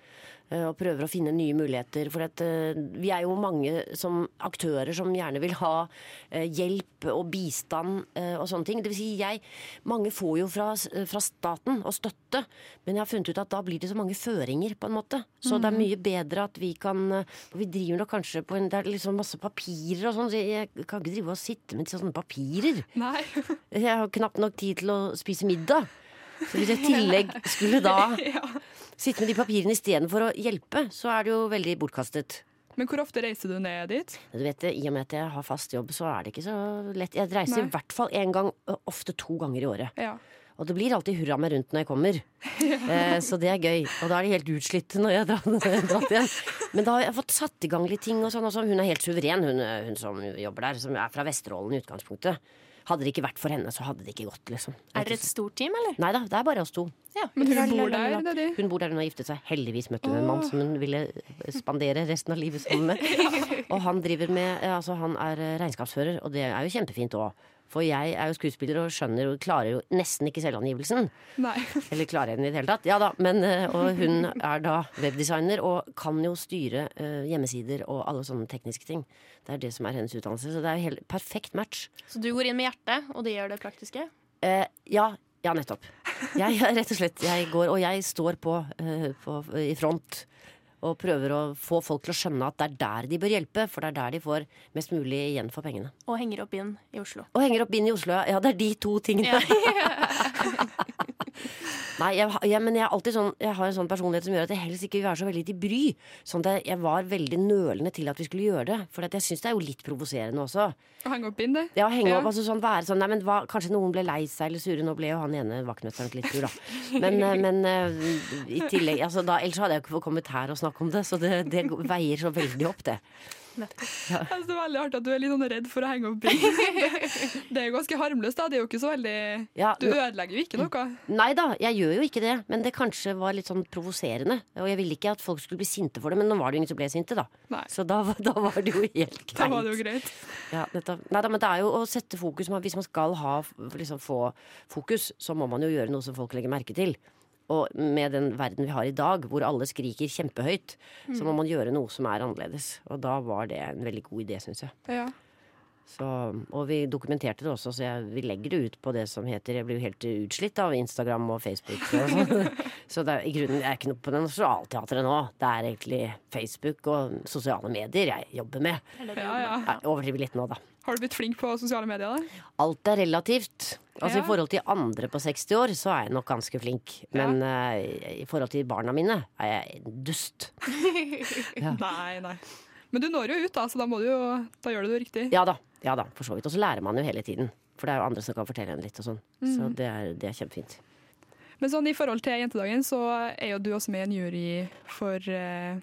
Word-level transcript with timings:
Eh, 0.50 0.64
og 0.66 0.74
prøver 0.78 1.06
å 1.06 1.10
finne 1.10 1.30
nye 1.34 1.54
muligheter. 1.54 2.10
For 2.10 2.26
at, 2.26 2.42
eh, 2.42 2.74
vi 2.74 3.12
er 3.14 3.22
jo 3.22 3.36
mange 3.38 3.84
som 3.94 4.24
aktører 4.42 4.90
som 4.96 5.12
gjerne 5.14 5.38
vil 5.42 5.54
ha 5.60 5.86
eh, 6.30 6.48
hjelp 6.50 7.06
og 7.10 7.30
bistand 7.32 8.02
og 8.20 8.44
sånne 8.50 8.66
ting. 8.66 8.82
Det 8.82 8.90
vil 8.90 8.98
si, 8.98 9.08
jeg, 9.16 9.40
mange 9.88 10.10
får 10.12 10.34
jo 10.42 10.48
fra, 10.50 10.74
fra 11.08 11.20
staten 11.24 11.78
og 11.88 11.94
støtte, 11.96 12.42
men 12.84 12.98
jeg 12.98 13.00
har 13.00 13.08
funnet 13.08 13.30
ut 13.30 13.40
at 13.40 13.52
da 13.54 13.60
blir 13.64 13.80
det 13.80 13.88
så 13.88 13.96
mange 13.96 14.16
føringer, 14.18 14.74
på 14.76 14.90
en 14.90 14.96
måte. 14.98 15.22
Så 15.40 15.56
det 15.56 15.70
er 15.70 15.78
mye 15.78 15.96
bedre 15.96 16.44
at 16.44 16.60
vi 16.60 16.74
kan 16.76 17.00
og 17.22 17.56
vi 17.56 17.68
driver 17.72 18.02
nok 18.02 18.12
kanskje 18.12 18.42
på 18.44 18.58
en 18.58 18.68
Det 18.68 18.82
er 18.82 18.90
liksom 18.90 19.16
masse 19.16 19.40
papirer 19.40 20.10
og 20.10 20.18
sånn, 20.18 20.28
så 20.32 20.42
jeg 20.42 20.68
kan 20.84 21.00
ikke 21.00 21.08
drive 21.08 21.32
og 21.32 21.40
sitte 21.40 21.78
med 21.78 21.88
sånne 21.88 22.12
papirer. 22.12 22.84
Nei. 23.00 23.24
Jeg 23.80 23.96
har 24.02 24.12
knapt 24.12 24.40
nok 24.42 24.60
tid 24.60 24.82
til 24.82 24.92
å 24.92 25.00
spise 25.18 25.48
middag. 25.48 25.88
Så 26.40 26.56
hvis 26.56 26.72
jeg 26.72 26.80
i 26.80 26.92
tillegg 26.94 27.34
skulle 27.44 27.82
da 27.84 27.96
sitte 29.00 29.22
med 29.22 29.30
de 29.32 29.36
papirene 29.38 29.76
istedenfor 29.76 30.28
å 30.28 30.32
hjelpe, 30.36 30.86
så 30.94 31.12
er 31.14 31.28
det 31.28 31.34
jo 31.34 31.42
veldig 31.52 31.76
bortkastet. 31.82 32.42
Men 32.78 32.88
hvor 32.88 33.02
ofte 33.02 33.20
reiser 33.24 33.50
du 33.50 33.58
ned 33.60 33.90
dit? 33.92 34.16
Du 34.32 34.40
vet 34.40 34.64
I 34.70 34.82
og 34.88 34.94
med 34.94 35.04
at 35.08 35.16
jeg 35.18 35.30
har 35.34 35.44
fast 35.44 35.74
jobb, 35.74 35.90
så 35.92 36.06
er 36.08 36.24
det 36.24 36.34
ikke 36.34 36.46
så 36.46 36.56
lett. 36.96 37.16
Jeg 37.18 37.28
reiser 37.32 37.64
Nei. 37.64 37.68
i 37.68 37.72
hvert 37.74 37.96
fall 37.96 38.12
én 38.16 38.32
gang, 38.34 38.52
ofte 38.88 39.12
to 39.18 39.36
ganger 39.40 39.64
i 39.66 39.68
året. 39.68 39.98
Ja. 40.00 40.14
Og 40.60 40.68
det 40.68 40.76
blir 40.76 40.92
alltid 40.92 41.16
hurra 41.16 41.38
meg 41.40 41.54
rundt 41.54 41.72
når 41.72 41.82
jeg 41.82 41.88
kommer. 41.88 42.20
Eh, 42.90 43.18
så 43.22 43.36
det 43.40 43.48
er 43.52 43.60
gøy. 43.62 43.84
Og 44.02 44.10
da 44.10 44.18
er 44.18 44.26
de 44.26 44.32
helt 44.34 44.48
utslitt 44.50 44.94
når 44.98 45.12
jeg 45.12 45.20
har 45.22 45.28
dratt, 45.30 46.06
igjen. 46.10 46.26
Men 46.74 46.86
da 46.86 46.94
har 46.96 47.04
jeg 47.04 47.14
fått 47.20 47.34
satt 47.34 47.66
i 47.66 47.70
gang 47.70 47.84
litt 47.88 48.02
ting. 48.02 48.18
Og 48.24 48.32
sånn, 48.34 48.46
og 48.48 48.52
sånn. 48.54 48.68
Hun 48.70 48.82
er 48.82 48.88
helt 48.88 49.04
suveren, 49.04 49.44
hun, 49.46 49.60
hun 49.86 49.98
som 50.00 50.18
jobber 50.18 50.66
der. 50.66 50.80
Som 50.82 50.96
er 50.98 51.12
fra 51.14 51.24
Vesterålen 51.26 51.76
i 51.76 51.80
utgangspunktet. 51.80 52.50
Hadde 52.88 53.04
det 53.04 53.12
ikke 53.12 53.24
vært 53.26 53.38
for 53.40 53.52
henne, 53.52 53.70
så 53.74 53.84
hadde 53.86 54.04
det 54.06 54.14
ikke 54.14 54.30
gått. 54.30 54.42
liksom. 54.50 54.74
Er 54.94 55.04
dere 55.06 55.18
et 55.18 55.26
stort 55.26 55.54
team, 55.58 55.74
eller? 55.76 55.98
Nei 56.02 56.10
da, 56.16 56.22
det 56.30 56.38
er 56.40 56.46
bare 56.46 56.64
oss 56.64 56.72
to. 56.74 56.86
Men 57.34 57.50
hun 57.52 57.72
bor 57.74 57.90
der, 57.92 58.16
Daddy? 58.24 58.46
Hun 58.56 58.68
bor 58.70 58.82
der 58.82 58.92
hun 58.92 59.00
har 59.00 59.06
giftet 59.08 59.28
seg. 59.28 59.40
Heldigvis 59.50 59.90
møtte 59.92 60.08
hun 60.10 60.20
en 60.20 60.28
mann 60.28 60.42
som 60.46 60.60
hun 60.62 60.76
ville 60.80 61.02
spandere 61.52 62.06
resten 62.08 62.34
av 62.34 62.40
livet 62.40 62.62
sammen 62.64 62.92
med. 62.92 63.02
Og 63.74 63.82
han 63.84 64.00
driver 64.04 64.30
med, 64.32 64.62
eh, 64.62 64.74
altså 64.74 64.96
han 64.98 65.16
er 65.20 65.42
eh, 65.42 65.56
regnskapsfører, 65.62 66.20
og 66.24 66.32
det 66.34 66.46
er 66.48 66.66
jo 66.66 66.72
kjempefint 66.74 67.14
òg. 67.18 67.46
For 67.70 67.84
jeg 67.86 68.14
er 68.18 68.30
jo 68.30 68.36
skuespiller 68.36 68.80
og 68.82 68.92
skjønner 68.94 69.30
og 69.30 69.40
klarer 69.42 69.76
jo 69.76 69.82
nesten 69.94 70.30
ikke 70.30 70.42
selvangivelsen. 70.42 71.08
Nei. 71.42 71.56
Eller 71.92 72.08
klarer 72.10 72.34
jeg 72.34 72.40
den 72.40 72.48
i 72.48 72.50
det 72.50 72.60
hele 72.60 72.72
tatt? 72.72 72.88
Ja 72.88 72.98
da. 73.02 73.12
Men, 73.22 73.42
eh, 73.46 73.66
og 73.70 74.00
hun 74.00 74.26
er 74.32 74.64
da 74.64 74.76
webdesigner 74.98 75.62
og 75.64 75.92
kan 75.98 76.18
jo 76.24 76.34
styre 76.38 76.88
eh, 76.96 77.22
hjemmesider 77.30 77.86
og 77.86 78.02
alle 78.10 78.26
sånne 78.26 78.50
tekniske 78.50 78.88
ting. 78.88 79.04
Det 79.46 79.56
er 79.56 79.62
det 79.62 79.72
som 79.76 79.86
er 79.86 79.98
hennes 80.00 80.14
utdannelse. 80.16 80.54
Så 80.54 80.64
det 80.64 80.72
er 80.72 80.82
helt 80.82 81.06
perfekt 81.10 81.54
match. 81.58 81.88
Så 82.10 82.22
du 82.22 82.32
går 82.34 82.50
inn 82.50 82.58
med 82.58 82.70
hjertet, 82.70 83.10
og 83.14 83.26
det 83.26 83.36
gjør 83.36 83.54
det 83.54 83.60
praktiske? 83.62 84.08
Eh, 84.44 84.66
ja, 84.90 85.12
ja, 85.44 85.54
nettopp. 85.56 85.86
Jeg, 86.38 86.58
rett 86.80 86.90
og 86.90 86.98
slett. 86.98 87.22
Jeg 87.24 87.48
går, 87.52 87.70
og 87.72 87.78
jeg 87.80 88.04
står 88.04 88.40
på, 88.42 88.58
eh, 88.82 89.10
på, 89.24 89.40
i 89.62 89.74
front 89.78 90.24
og 90.80 90.96
prøver 91.00 91.34
å 91.34 91.40
få 91.58 91.80
folk 91.84 92.04
til 92.06 92.14
å 92.14 92.18
skjønne 92.22 92.48
at 92.48 92.58
det 92.60 92.68
er 92.68 92.76
der 92.80 93.08
de 93.10 93.20
bør 93.20 93.34
hjelpe, 93.34 93.66
for 93.70 93.84
det 93.84 93.92
er 93.92 93.98
der 93.98 94.16
de 94.16 94.22
får 94.24 94.46
mest 94.76 94.94
mulig 94.94 95.20
igjen 95.32 95.50
for 95.52 95.66
pengene. 95.66 95.92
Og 96.08 96.18
henger 96.20 96.44
opp 96.46 96.56
inn 96.56 96.74
i 96.96 97.02
Oslo. 97.02 97.26
Og 97.34 97.44
henger 97.44 97.66
opp 97.66 97.72
bind 97.74 97.90
i 97.90 97.94
Oslo, 97.94 98.16
ja. 98.16 98.24
Ja, 98.36 98.42
det 98.42 98.54
er 98.54 98.60
de 98.60 98.70
to 98.80 98.96
tingene. 99.04 99.40
Nei, 102.00 102.10
jeg, 102.16 102.32
jeg, 102.48 102.60
men 102.64 102.76
jeg, 102.78 102.84
er 102.86 102.94
alltid 102.96 103.14
sånn, 103.16 103.30
jeg 103.42 103.54
har 103.58 103.66
en 103.68 103.76
sånn 103.76 103.90
personlighet 103.90 104.26
som 104.26 104.34
gjør 104.36 104.46
at 104.46 104.52
jeg 104.54 104.62
helst 104.64 104.86
ikke 104.86 104.98
vil 105.00 105.06
være 105.08 105.20
så 105.20 105.26
veldig 105.28 105.42
til 105.50 105.58
bry. 105.60 105.80
Sånn 106.32 106.44
at 106.46 106.50
jeg, 106.58 106.64
jeg 106.70 106.80
var 106.84 107.08
veldig 107.10 107.40
nølende 107.42 107.92
til 107.96 108.08
at 108.12 108.20
vi 108.22 108.26
skulle 108.28 108.46
gjøre 108.48 108.66
det. 108.70 108.78
For 108.94 109.06
at 109.06 109.16
jeg 109.18 109.26
syns 109.26 109.44
det 109.44 109.50
er 109.50 109.56
jo 109.58 109.64
litt 109.64 109.84
provoserende 109.86 110.44
også. 110.46 110.68
Å 111.04 111.12
henge 111.14 111.30
opp 111.30 111.40
inn 111.44 111.54
det. 111.56 111.66
Ja, 111.78 111.88
henge 111.92 112.10
Ja. 112.12 112.18
opp, 112.20 112.28
altså 112.30 112.44
sånn, 112.46 112.60
være 112.64 112.84
sånn 112.88 113.00
Nei, 113.00 113.08
men 113.14 113.22
hva, 113.24 113.40
kanskje 113.48 113.72
noen 113.72 113.92
ble 113.94 114.04
lei 114.04 114.22
seg 114.28 114.50
eller 114.50 114.60
sure. 114.64 114.84
Nå 114.84 114.94
ble 114.98 115.12
jo 115.12 115.20
han 115.22 115.36
ene 115.38 115.62
vaktmesteren 115.68 116.12
litt 116.16 116.28
sur, 116.32 116.44
da. 116.44 116.52
Men, 117.00 117.20
eh, 117.24 117.36
men 117.40 117.60
eh, 117.68 118.00
i 118.48 118.62
tillegg 118.68 119.04
altså, 119.06 119.24
da, 119.24 119.38
Ellers 119.40 119.60
hadde 119.62 119.76
jeg 119.78 119.84
ikke 119.84 119.94
fått 119.98 120.06
kommet 120.08 120.28
her 120.32 120.52
og 120.52 120.58
snakke 120.60 120.84
om 120.84 120.90
det, 120.92 121.04
så 121.08 121.20
det, 121.20 121.34
det 121.52 121.66
veier 121.88 122.20
så 122.20 122.32
veldig 122.34 122.68
opp, 122.68 122.82
det. 122.88 122.98
Nettopp. 123.58 123.80
Jeg 123.82 124.26
synes 124.30 124.46
det 124.48 124.54
er 124.54 124.60
veldig 124.60 124.80
artig 124.84 124.98
at 125.00 125.04
du 125.06 125.10
er 125.10 125.18
litt 125.22 125.32
sånn 125.32 125.44
redd 125.52 125.66
for 125.72 125.82
å 125.86 125.88
henge 125.90 126.10
opp 126.12 126.20
bind. 126.22 126.44
Det 127.50 127.58
er 127.58 127.66
jo 127.66 127.72
ganske 127.74 127.96
harmløst, 127.98 128.38
da. 128.38 128.46
Det 128.52 128.58
er 128.58 128.62
jo 128.62 128.68
ikke 128.68 128.80
så 128.82 128.92
veldig 128.92 129.14
Ja, 129.58 129.72
Du 129.80 129.88
ødelegger 129.90 130.36
jo 130.38 130.44
ikke 130.46 130.60
noe. 130.60 130.84
Nei 131.10 131.28
da, 131.38 131.46
jeg 131.60 131.78
gjør 131.80 131.94
jo 131.98 132.04
ikke 132.06 132.22
det, 132.22 132.34
men 132.52 132.62
det 132.62 132.72
kanskje 132.76 133.14
var 133.18 133.34
litt 133.36 133.50
sånn 133.50 133.64
provoserende. 133.74 134.38
Og 134.60 134.68
jeg 134.70 134.78
ville 134.78 134.94
ikke 134.98 135.14
at 135.16 135.24
folk 135.24 135.42
skulle 135.42 135.60
bli 135.64 135.68
sinte 135.68 136.02
for 136.02 136.14
det, 136.14 136.20
men 136.22 136.30
nå 136.30 136.38
var 136.38 136.52
det 136.54 136.60
jo 136.60 136.62
ingen 136.62 136.70
som 136.72 136.78
ble 136.78 136.90
sinte, 136.92 137.18
da. 137.18 137.26
Nei. 137.52 137.64
Så 137.72 137.84
da, 137.88 138.00
var- 138.06 138.22
da 138.22 138.34
var 138.38 138.60
det 138.62 138.70
jo 138.74 138.84
helt 138.86 138.94
greit. 138.94 139.34
Da 139.40 139.48
var 139.50 139.66
det 139.66 139.74
jo 139.74 139.80
greit. 139.82 140.10
Ja. 140.54 140.66
Nei 140.70 141.22
da, 141.24 141.28
men 141.32 141.40
det 141.42 141.48
er 141.50 141.62
jo 141.64 141.70
å 141.80 141.84
sette 141.88 142.18
fokus 142.20 142.48
Hvis 142.50 142.76
man 142.78 142.86
skal 142.86 143.14
ha, 143.18 143.38
liksom, 143.74 143.98
få 144.02 144.20
fokus, 144.70 145.10
så 145.18 145.34
må 145.38 145.48
man 145.50 145.62
jo 145.66 145.70
gjøre 145.72 145.90
noe 145.92 146.04
som 146.04 146.14
folk 146.16 146.34
legger 146.38 146.52
merke 146.52 146.76
til. 146.76 146.94
Og 147.50 147.72
med 147.74 148.14
den 148.14 148.30
verden 148.38 148.68
vi 148.68 148.74
har 148.74 148.86
i 148.86 148.94
dag, 148.94 149.26
hvor 149.30 149.42
alle 149.46 149.66
skriker 149.66 150.10
kjempehøyt, 150.10 150.76
så 151.10 151.26
må 151.26 151.34
man 151.34 151.48
gjøre 151.50 151.74
noe 151.74 151.90
som 151.90 152.06
er 152.06 152.22
annerledes. 152.22 152.76
Og 152.90 153.02
da 153.02 153.16
var 153.26 153.50
det 153.50 153.58
en 153.64 153.82
veldig 153.86 154.04
god 154.06 154.22
idé, 154.26 154.38
syns 154.44 154.62
jeg. 154.66 154.72
Ja. 155.00 155.08
Så, 155.90 156.06
og 156.54 156.66
vi 156.68 156.84
dokumenterte 156.90 157.42
det 157.42 157.50
også, 157.50 157.72
så 157.74 157.82
jeg, 157.82 158.06
vi 158.14 158.22
legger 158.22 158.52
det 158.52 158.60
ut 158.62 158.76
på 158.84 158.92
det 158.94 159.06
som 159.10 159.26
heter 159.26 159.58
Jeg 159.58 159.66
blir 159.66 159.80
jo 159.80 159.86
helt 159.88 160.06
utslitt 160.06 160.60
av 160.62 160.74
Instagram 160.76 161.26
og 161.34 161.42
Facebook. 161.42 161.82
Og 161.98 162.12
sånn. 162.12 162.50
så 162.94 163.04
det 163.06 163.16
er, 163.16 163.26
i 163.26 163.34
grunnen 163.34 163.64
er 163.64 163.78
ikke 163.78 163.90
noe 163.90 163.98
på 163.98 164.14
det 164.14 164.22
Nationaltheatret 164.28 165.06
nå. 165.06 165.16
Det 165.40 165.50
er 165.50 165.70
egentlig 165.72 166.02
Facebook 166.30 166.90
og 166.92 167.16
sosiale 167.30 167.72
medier 167.72 168.14
jeg 168.14 168.30
jobber 168.38 168.66
med. 168.70 168.92
Ja, 169.10 169.34
ja. 169.42 169.54
Jeg 169.66 169.82
overdriver 169.90 170.22
litt 170.22 170.38
nå, 170.38 170.46
da. 170.50 170.60
Har 170.86 170.96
du 170.96 171.02
blitt 171.04 171.14
flink 171.18 171.36
på 171.40 171.50
sosiale 171.60 171.88
medier, 171.90 172.16
da? 172.16 172.46
Alt 172.62 172.88
er 172.94 173.02
relativt. 173.02 173.74
Altså 174.00 174.18
Ja. 174.18 174.24
I 174.24 174.26
forhold 174.30 174.48
til 174.48 174.62
andre 174.64 175.10
på 175.12 175.20
60 175.20 175.52
år, 175.58 175.74
så 175.76 175.90
er 175.92 176.06
jeg 176.06 176.14
nok 176.16 176.24
ganske 176.30 176.60
flink. 176.62 176.94
Men 177.12 177.42
uh, 177.44 177.76
i 177.76 178.24
forhold 178.30 178.48
til 178.54 178.64
barna 178.64 178.94
mine 178.96 179.18
er 179.38 179.52
jeg 179.58 179.82
dust. 179.84 180.52
Ja. 181.60 181.74
Nei, 181.76 182.20
nei. 182.24 182.36
Men 182.90 183.02
du 183.04 183.10
når 183.12 183.34
jo 183.34 183.42
ut, 183.44 183.52
da, 183.54 183.66
så 183.70 183.78
da, 183.78 183.86
må 183.86 184.00
du 184.00 184.08
jo, 184.08 184.18
da 184.64 184.72
gjør 184.72 184.86
du 184.86 184.94
det 184.94 185.02
riktig. 185.04 185.26
Ja 185.34 185.44
da, 185.46 185.58
ja 185.84 185.94
da, 185.96 186.04
for 186.14 186.24
så 186.28 186.34
vidt. 186.36 186.46
Og 186.46 186.52
så 186.52 186.60
lærer 186.60 186.82
man 186.84 186.96
jo 186.98 187.04
hele 187.06 187.22
tiden. 187.22 187.50
For 187.80 187.86
det 187.88 187.94
er 187.94 188.00
jo 188.02 188.06
andre 188.10 188.22
som 188.22 188.34
kan 188.36 188.46
fortelle 188.48 188.72
en 188.76 188.82
litt 188.84 188.98
og 189.00 189.06
sånn. 189.06 189.20
Så 189.40 189.68
Mm. 189.68 189.74
det 189.76 189.86
er, 189.88 190.14
det 190.14 190.28
er 190.28 190.36
kjempefint. 190.36 190.78
Men 191.60 191.70
sånn 191.70 191.86
i 191.88 191.94
forhold 191.96 192.22
til 192.24 192.32
jentedagen, 192.40 192.82
så 192.84 192.98
er 193.36 193.50
jo 193.54 193.58
du 193.58 193.70
også 193.76 193.90
med 193.92 194.00
i 194.00 194.08
en 194.08 194.12
jury 194.16 194.68
for 194.88 195.16
eh, 195.28 195.76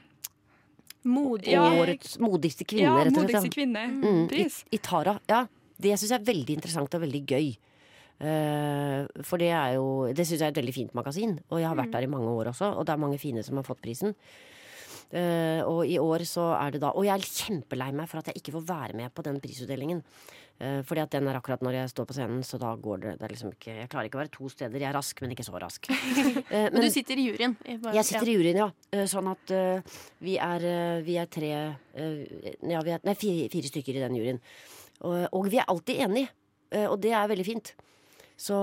Modig. 1.08 1.54
Ja. 1.54 1.64
Årets 1.72 2.18
modigste 2.20 2.66
kvinne, 2.68 2.90
ja, 2.90 2.96
rett 3.00 3.14
og 3.16 3.22
slett. 3.22 3.38
modigste 3.38 3.48
ja. 3.48 3.54
kvinne-pris. 3.54 4.58
I, 4.68 4.76
I 4.76 4.80
Tara. 4.84 5.14
Ja. 5.30 5.46
Det 5.78 5.94
syns 6.00 6.12
jeg 6.12 6.20
er 6.20 6.26
veldig 6.28 6.56
interessant 6.58 6.98
og 6.98 7.02
veldig 7.06 7.22
gøy. 7.30 7.48
Uh, 8.18 9.06
for 9.22 9.38
det 9.38 9.52
er 9.54 9.76
jo 9.76 10.08
Det 10.10 10.24
syns 10.26 10.42
jeg 10.42 10.48
er 10.48 10.54
et 10.56 10.58
veldig 10.58 10.74
fint 10.74 10.94
magasin. 10.98 11.36
Og 11.54 11.62
jeg 11.62 11.70
har 11.70 11.78
vært 11.78 11.94
der 11.94 12.08
i 12.08 12.10
mange 12.12 12.28
år 12.34 12.50
også, 12.52 12.74
og 12.76 12.86
det 12.90 12.96
er 12.96 13.04
mange 13.06 13.20
fine 13.22 13.44
som 13.46 13.56
har 13.62 13.64
fått 13.68 13.82
prisen. 13.86 14.16
Eh, 15.16 15.62
og 15.64 15.86
i 15.88 15.96
år 16.02 16.26
så 16.28 16.50
er 16.58 16.74
det 16.76 16.82
da 16.84 16.90
Og 16.92 17.06
jeg 17.08 17.16
er 17.16 17.24
kjempelei 17.24 17.94
meg 17.96 18.10
for 18.12 18.20
at 18.20 18.28
jeg 18.28 18.42
ikke 18.42 18.58
får 18.58 18.66
være 18.68 18.98
med 19.00 19.14
på 19.16 19.24
den 19.24 19.40
prisutdelingen. 19.40 20.04
Uh, 20.58 20.82
fordi 20.82 21.04
at 21.04 21.12
den 21.14 21.28
er 21.30 21.38
akkurat 21.38 21.62
når 21.62 21.76
jeg 21.76 21.90
står 21.92 22.06
på 22.10 22.16
scenen, 22.18 22.40
så 22.42 22.58
da 22.58 22.72
går 22.82 23.02
det, 23.04 23.12
det 23.20 23.28
er 23.28 23.30
liksom 23.30 23.52
ikke 23.52 23.76
Jeg 23.76 23.90
klarer 23.92 24.08
ikke 24.10 24.18
å 24.18 24.22
være 24.24 24.32
to 24.34 24.50
steder. 24.50 24.82
Jeg 24.82 24.90
er 24.90 24.96
rask, 24.98 25.22
men 25.22 25.36
ikke 25.36 25.46
så 25.46 25.62
rask. 25.62 25.86
Eh, 26.48 26.70
Men 26.74 26.82
du 26.82 26.90
sitter 26.90 27.20
i 27.20 27.28
juryen. 27.28 27.54
Bare, 27.84 27.94
jeg 28.00 28.08
sitter 28.08 28.32
i 28.32 28.34
juryen, 28.40 28.58
ja. 28.64 28.68
Eh, 28.90 29.06
Sånn 29.10 29.30
at 29.30 29.54
uh, 29.54 30.00
vi, 30.24 30.40
er, 30.42 30.66
uh, 30.66 31.04
vi 31.06 31.20
er 31.22 31.30
tre 31.30 31.52
uh, 31.54 32.58
Ja, 32.66 32.82
vi 32.82 32.96
er 32.96 33.06
nei, 33.06 33.16
fire, 33.20 33.46
fire 33.54 33.70
stykker 33.70 34.00
i 34.00 34.04
den 34.04 34.18
juryen. 34.18 34.42
Og, 35.06 35.28
og 35.36 35.50
vi 35.52 35.60
er 35.62 35.70
alltid 35.70 36.02
enige, 36.08 36.32
eh, 36.72 36.88
og 36.88 36.98
det 37.04 37.14
er 37.14 37.30
veldig 37.30 37.46
fint. 37.46 37.74
Så 38.38 38.58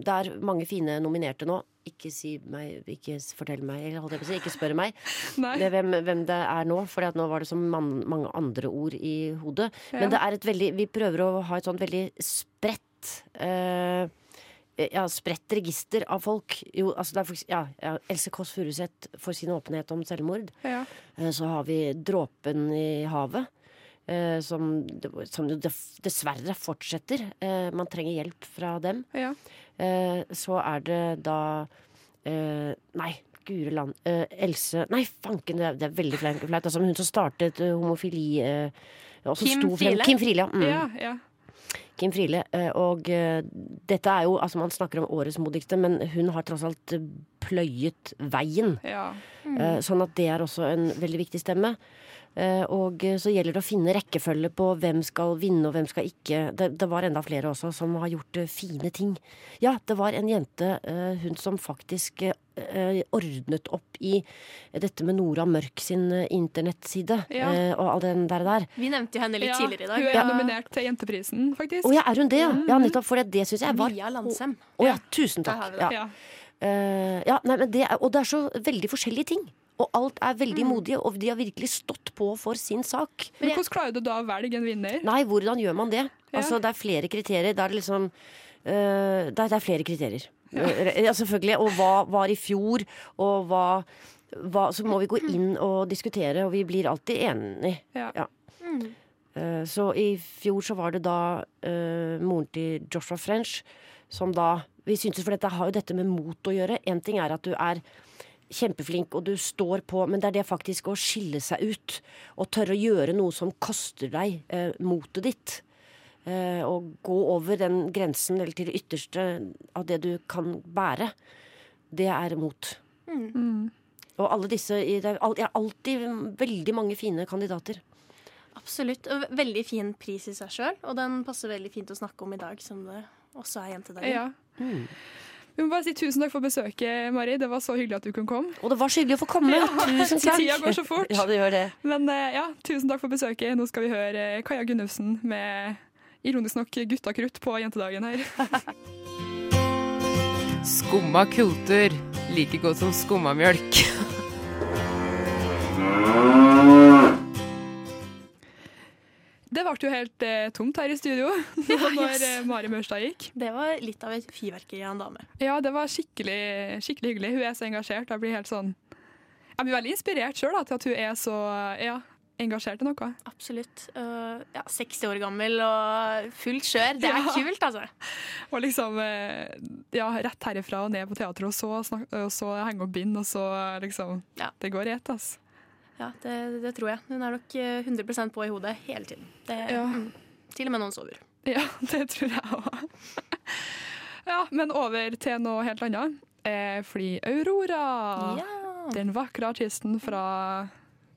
det 0.00 0.14
er 0.14 0.30
mange 0.44 0.66
fine 0.68 0.98
nominerte 1.04 1.48
nå. 1.48 1.60
Ikke 1.88 2.12
si 2.14 2.36
meg, 2.44 2.82
ikke 2.90 3.18
fortell 3.38 3.64
meg, 3.66 3.82
eller 3.88 4.04
holdt 4.04 4.16
jeg 4.16 4.22
på 4.22 4.28
å 4.28 4.30
si, 4.30 4.38
ikke 4.42 4.54
spør 4.54 4.76
meg 4.78 4.94
det, 5.60 5.70
hvem, 5.74 5.96
hvem 6.06 6.22
det 6.28 6.38
er 6.44 6.68
nå, 6.68 6.82
for 6.90 7.08
nå 7.18 7.28
var 7.30 7.44
det 7.44 7.50
så 7.50 7.58
man, 7.58 7.90
mange 8.08 8.30
andre 8.38 8.70
ord 8.70 8.96
i 8.98 9.16
hodet. 9.42 9.70
Ja. 9.92 10.02
Men 10.02 10.14
det 10.14 10.22
er 10.22 10.38
et 10.38 10.48
veldig 10.52 10.70
Vi 10.78 10.88
prøver 10.98 11.24
å 11.24 11.32
ha 11.48 11.58
et 11.58 11.68
sånt 11.68 11.82
veldig 11.82 12.04
spredt 12.22 13.12
eh, 13.40 14.06
ja, 14.78 15.04
spredt 15.10 15.52
register 15.58 16.04
av 16.12 16.22
folk. 16.22 16.60
Jo, 16.76 16.92
altså 16.94 17.24
for, 17.26 17.40
ja, 17.50 17.64
ja, 17.82 17.96
Else 18.10 18.30
Kåss 18.34 18.52
Furuseth 18.54 19.10
for 19.18 19.36
sin 19.36 19.50
åpenhet 19.54 19.90
om 19.94 20.04
selvmord. 20.06 20.52
Ja. 20.62 20.84
Eh, 21.16 21.30
Så 21.34 21.48
har 21.50 21.66
vi 21.66 21.80
Dråpen 21.94 22.68
i 22.74 23.04
havet. 23.10 23.48
Eh, 24.08 24.40
Som, 24.44 24.82
som 25.28 25.48
dessverre 25.60 26.54
fortsetter. 26.56 27.26
Eh, 27.40 27.68
Man 27.76 27.86
trenger 27.92 28.18
hjelp 28.24 28.44
fra 28.56 28.78
dem. 28.82 29.04
Ja. 29.14 29.34
Eh, 29.78 30.24
Så 30.34 30.58
er 30.58 30.80
det 30.88 31.02
da 31.22 31.38
eh, 32.24 32.72
Nei, 32.98 33.12
gure 33.48 33.70
land. 33.72 33.94
Eh, 34.04 34.24
Else 34.48 34.86
Nei, 34.90 35.04
fanken, 35.06 35.56
det 35.60 35.66
er, 35.70 35.78
det 35.78 35.88
er 35.90 35.96
veldig 36.02 36.18
flaut. 36.24 36.58
Altså, 36.64 36.80
hun 36.82 36.94
som 36.98 37.06
startet 37.08 37.60
eh, 37.64 37.72
homofili 37.76 38.26
Kim 39.38 39.76
Friele? 39.76 40.04
Kim 40.06 40.18
Friele, 40.20 40.44
ja. 40.44 40.50
Mm. 40.52 40.62
ja, 40.68 40.84
ja. 41.02 41.14
Kim 41.98 42.12
Friele. 42.14 42.44
Og 42.78 43.02
dette 43.90 44.12
er 44.12 44.22
jo 44.28 44.36
Altså, 44.38 44.60
man 44.60 44.70
snakker 44.70 45.00
om 45.02 45.08
årets 45.18 45.38
modigste, 45.42 45.76
men 45.76 45.96
hun 46.14 46.28
har 46.30 46.44
tross 46.46 46.62
alt 46.64 46.94
pløyet 47.42 48.12
veien. 48.18 48.76
ja. 48.86 49.08
Eh, 49.48 49.78
Sånn 49.82 50.02
at 50.04 50.12
det 50.16 50.28
er 50.30 50.44
også 50.44 50.66
en 50.68 50.86
veldig 51.00 51.18
viktig 51.24 51.40
stemme. 51.42 51.72
Eh, 52.38 52.62
Og 52.70 53.02
eh, 53.02 53.16
så 53.18 53.32
gjelder 53.34 53.56
det 53.56 53.62
å 53.62 53.66
finne 53.66 53.94
rekkefølge 53.96 54.50
på 54.54 54.68
hvem 54.78 55.00
skal 55.02 55.32
vinne 55.42 55.66
og 55.66 55.74
hvem 55.74 55.88
skal 55.90 56.06
ikke. 56.06 56.42
Det, 56.54 56.68
det 56.78 56.86
var 56.90 57.02
enda 57.08 57.22
flere 57.26 57.50
også 57.50 57.72
som 57.74 57.96
har 57.98 58.12
gjort 58.12 58.38
eh, 58.38 58.46
fine 58.46 58.92
ting. 58.94 59.16
Ja, 59.64 59.72
det 59.90 59.96
var 59.98 60.14
en 60.14 60.28
jente, 60.30 60.76
hun 61.24 61.34
som 61.38 61.56
faktisk 61.58 62.22
ordnet 63.14 63.68
opp 63.70 63.98
i 64.02 64.16
dette 64.74 65.04
med 65.06 65.14
Nora 65.18 65.44
Mørk 65.46 65.78
sin 65.82 66.08
internettside 66.10 67.20
Ja. 67.30 67.50
og 67.78 67.86
all 67.92 68.00
den 68.02 68.24
der 68.30 68.42
der. 68.46 68.66
Vi 68.74 68.90
nevnte 68.90 69.18
jo 69.18 69.22
henne 69.22 69.38
litt 69.38 69.52
ja. 69.52 69.58
tidligere 69.60 69.84
i 69.86 69.90
dag. 69.92 69.98
Hun 70.02 70.08
er 70.08 70.18
Ja. 70.18 70.24
nominert 70.26 70.70
til 70.74 70.82
Jenteprisen, 70.88 71.54
faktisk. 71.58 71.86
Å 71.86 71.94
ja, 71.94 72.02
er 72.06 72.16
hun 72.22 72.28
det, 72.28 72.40
ja? 72.42 72.50
Ja, 72.68 72.78
nettopp. 72.82 73.04
For 73.06 73.16
det, 73.22 73.30
det 73.30 73.46
syns 73.46 73.62
jeg 73.62 73.76
var 73.78 73.90
Mia 73.94 74.10
Landsem. 74.10 74.56
Å 74.78 74.84
ja, 74.90 74.96
tusen 75.14 75.46
takk. 75.46 75.78
Ja. 75.78 75.90
Ja. 75.92 76.08
Eh, 76.60 77.22
ja, 77.30 77.38
nei, 77.44 77.56
men 77.56 77.70
det 77.70 77.84
er, 77.86 77.96
og 78.02 78.10
det 78.12 78.20
er 78.24 78.30
så 78.30 78.40
veldig 78.50 78.90
forskjellige 78.90 79.26
ting. 79.34 79.44
Og 79.78 79.90
alt 79.94 80.18
er 80.22 80.34
veldig 80.34 80.64
Mm. 80.64 80.70
modige, 80.74 80.98
og 80.98 81.18
de 81.18 81.28
har 81.28 81.36
virkelig 81.38 81.68
stått 81.70 82.10
på 82.18 82.32
for 82.36 82.54
sin 82.58 82.82
sak. 82.82 83.30
Men 83.40 83.50
hvordan 83.50 83.70
klarer 83.70 83.92
du 83.94 84.00
da 84.00 84.20
å 84.20 84.26
velge 84.26 84.56
en 84.58 84.64
vinner? 84.64 85.00
Nei, 85.04 85.22
hvordan 85.24 85.58
gjør 85.62 85.74
man 85.74 85.90
det? 85.90 86.10
Ja. 86.32 86.38
Altså, 86.40 86.58
det 86.60 86.68
er 86.72 86.74
flere 86.74 87.08
kriterier. 87.08 87.54
Det 87.54 87.62
er 87.62 87.74
liksom 87.76 88.10
uh, 88.66 89.30
det, 89.30 89.38
er, 89.38 89.48
det 89.48 89.52
er 89.52 89.62
flere 89.62 89.84
kriterier. 89.86 90.26
Ja. 90.50 90.66
Ja, 91.08 91.12
selvfølgelig. 91.12 91.58
Og 91.60 91.70
hva 91.76 92.04
var 92.08 92.28
i 92.28 92.34
fjor, 92.36 92.82
og 93.18 93.46
hva, 93.48 93.84
hva 94.34 94.72
Så 94.74 94.84
må 94.84 94.98
vi 95.00 95.06
gå 95.06 95.20
inn 95.28 95.56
og 95.56 95.88
diskutere, 95.88 96.44
og 96.44 96.52
vi 96.52 96.64
blir 96.64 96.88
alltid 96.90 97.16
enige. 97.30 97.78
Ja. 97.94 98.26
Mm. 98.64 98.82
Uh, 99.36 99.62
Så 99.64 99.92
i 99.94 100.16
fjor 100.18 100.60
så 100.60 100.74
var 100.74 100.90
det 100.92 101.02
da 101.04 101.44
uh, 101.44 102.18
moren 102.18 102.48
til 102.52 102.82
Joshua 102.90 103.16
French 103.16 103.62
som 104.10 104.32
da 104.32 104.64
Vi 104.88 104.96
syntes 104.96 105.22
for 105.22 105.30
dette 105.36 105.48
har 105.52 105.66
jo 105.68 105.70
dette 105.70 105.94
med 105.94 106.06
mot 106.08 106.36
å 106.48 106.50
gjøre. 106.50 106.78
Én 106.88 107.02
ting 107.04 107.18
er 107.20 107.30
at 107.30 107.42
du 107.42 107.52
er 107.52 107.82
kjempeflink 108.48 109.14
og 109.18 109.26
du 109.28 109.34
står 109.40 109.82
på, 109.88 110.04
men 110.08 110.20
det 110.20 110.30
er 110.30 110.38
det 110.38 110.48
faktisk 110.48 110.90
å 110.90 110.96
skille 110.98 111.40
seg 111.44 111.62
ut. 111.62 111.96
Og 112.40 112.50
tørre 112.54 112.76
å 112.76 112.80
gjøre 112.80 113.16
noe 113.16 113.34
som 113.34 113.52
koster 113.62 114.12
deg 114.12 114.40
eh, 114.48 114.70
motet 114.84 115.26
ditt. 115.28 115.56
Eh, 116.28 116.62
og 116.66 116.94
gå 117.06 117.18
over 117.34 117.60
den 117.60 117.88
grensen, 117.94 118.40
eller 118.40 118.56
til 118.56 118.70
det 118.70 118.78
ytterste 118.82 119.26
av 119.78 119.88
det 119.88 120.00
du 120.04 120.12
kan 120.30 120.58
bære. 120.64 121.10
Det 121.88 122.08
er 122.12 122.36
mot. 122.36 122.72
Mm. 123.08 123.68
Og 124.18 124.26
alle 124.26 124.50
disse 124.50 124.76
Det 124.76 125.14
er 125.14 125.52
alltid 125.54 126.02
veldig 126.36 126.74
mange 126.76 126.96
fine 126.98 127.24
kandidater. 127.28 127.80
Absolutt. 128.58 129.06
Og 129.08 129.28
veldig 129.38 129.64
fin 129.64 129.94
pris 129.96 130.26
i 130.28 130.34
seg 130.36 130.52
sjøl, 130.52 130.76
og 130.82 130.98
den 130.98 131.22
passer 131.24 131.52
veldig 131.52 131.72
fint 131.72 131.94
å 131.94 131.96
snakke 131.96 132.26
om 132.26 132.34
i 132.34 132.40
dag, 132.40 132.60
som 132.60 132.82
det 132.88 133.04
også 133.38 133.62
er 133.62 133.72
jentedagen. 133.76 134.10
Ja. 134.10 134.26
Vi 135.58 135.64
må 135.66 135.72
bare 135.72 135.82
si 135.82 135.90
tusen 135.98 136.22
takk 136.22 136.30
for 136.30 136.44
besøket, 136.44 137.08
Mari. 137.10 137.32
Det 137.42 137.48
var 137.50 137.58
så 137.58 137.74
hyggelig 137.74 137.96
at 137.96 138.04
du 138.06 138.12
kunne 138.14 138.30
komme. 138.30 138.52
Og 138.62 138.70
det 138.70 138.76
var 138.78 138.92
så 138.94 139.02
hyggelig 139.02 139.16
å 139.18 139.22
få 139.24 139.26
komme. 139.32 139.58
Tusen 139.90 140.20
takk. 140.22 140.38
Tida 140.38 140.54
går 140.62 140.76
så 140.76 140.84
fort. 140.86 141.10
Ja, 141.10 141.24
det 141.26 141.40
gjør 141.40 141.50
det. 141.56 141.62
Men 141.82 142.06
eh, 142.14 142.36
ja, 142.36 142.44
tusen 142.62 142.86
takk 142.86 143.02
for 143.02 143.10
besøket. 143.10 143.58
Nå 143.58 143.66
skal 143.66 143.88
vi 143.88 143.90
høre 143.90 144.28
eh, 144.36 144.44
Kaja 144.46 144.62
Gunnufsen 144.68 145.16
med 145.26 145.74
ironisk 146.22 146.60
nok 146.60 146.70
Gutta 146.94 147.10
krutt 147.16 147.42
på 147.42 147.58
jentedagen 147.58 148.06
her. 148.06 148.22
Skumma 150.78 151.26
kultur. 151.34 151.90
Like 152.38 152.62
godt 152.62 152.78
som 152.78 152.94
skummamjølk. 152.94 153.82
Det 159.48 159.62
ble 159.64 159.72
jo 159.80 159.90
helt 159.92 160.24
eh, 160.26 160.50
tomt 160.52 160.76
her 160.76 160.92
i 160.92 160.96
studio 161.00 161.30
når 161.96 162.10
yes. 162.10 162.22
eh, 162.26 162.42
Mari 162.48 162.68
Maurstad 162.68 163.00
gikk. 163.00 163.30
Det 163.38 163.48
var 163.54 163.78
litt 163.80 164.02
av 164.04 164.12
et 164.12 164.28
fyrverkeri 164.34 164.82
av 164.84 164.92
en 164.96 165.00
dame. 165.06 165.24
Ja, 165.40 165.56
det 165.64 165.72
var 165.72 165.88
skikkelig, 165.88 166.82
skikkelig 166.84 167.14
hyggelig. 167.14 167.30
Hun 167.38 167.46
er 167.48 167.56
så 167.56 167.64
engasjert. 167.70 168.12
Jeg 168.12 168.20
blir 168.22 168.36
helt 168.36 168.50
sånn 168.50 168.74
Jeg 168.92 169.64
blir 169.64 169.74
veldig 169.78 169.94
inspirert 169.96 170.36
sjøl 170.38 170.60
til 170.68 170.76
at 170.78 170.84
hun 170.90 170.94
er 171.00 171.16
så 171.18 171.34
ja, 171.80 171.96
engasjert 172.38 172.84
i 172.84 172.86
noe. 172.86 173.08
Absolutt. 173.26 173.88
Uh, 173.96 174.44
ja, 174.54 174.62
60 174.70 175.08
år 175.08 175.18
gammel 175.24 175.56
og 175.64 176.28
fullt 176.38 176.68
skjør. 176.68 177.00
Det 177.02 177.08
er 177.10 177.18
Ja. 177.18 177.32
kult, 177.34 177.64
altså. 177.66 177.82
Og 178.52 178.62
liksom 178.62 179.00
eh, 179.02 179.48
ja, 179.96 180.06
rett 180.28 180.46
herifra 180.46 180.84
og 180.86 180.92
ned 180.94 181.08
på 181.10 181.18
teatret, 181.18 181.48
og 181.48 181.56
så, 181.56 181.72
snak, 181.88 182.06
og 182.14 182.30
så 182.30 182.52
henge 182.68 182.84
opp 182.86 182.92
bind, 182.94 183.16
og 183.18 183.26
så 183.26 183.42
liksom 183.82 184.20
Ja. 184.38 184.52
Det 184.60 184.70
går 184.76 184.92
i 184.92 184.96
ett, 185.00 185.10
altså. 185.16 185.40
Ja, 185.98 186.10
det, 186.22 186.62
det 186.62 186.74
tror 186.76 186.88
jeg. 186.92 186.98
Hun 187.08 187.22
er 187.22 187.30
nok 187.34 187.54
eh, 187.58 187.80
100 187.84 188.30
på 188.34 188.44
i 188.44 188.48
hodet 188.52 188.76
hele 188.86 189.04
tiden. 189.04 189.24
Det, 189.48 189.58
Ja. 189.70 189.84
mm, 189.84 190.12
til 190.54 190.66
og 190.66 190.72
med 190.72 190.80
når 190.80 190.86
hun 190.86 190.92
sover. 190.92 191.18
Ja, 191.46 191.64
det 191.90 192.08
tror 192.10 192.28
jeg 192.28 192.42
òg. 192.54 192.88
ja, 194.30 194.44
men 194.52 194.70
over 194.72 195.16
til 195.20 195.40
noe 195.42 195.64
helt 195.66 195.82
annet. 195.82 196.18
Eh, 196.46 196.82
fordi 196.86 197.18
Aurora, 197.26 198.36
Ja. 198.38 198.90
den 198.94 199.12
vakre 199.14 199.48
artisten 199.50 199.98
fra 200.00 200.68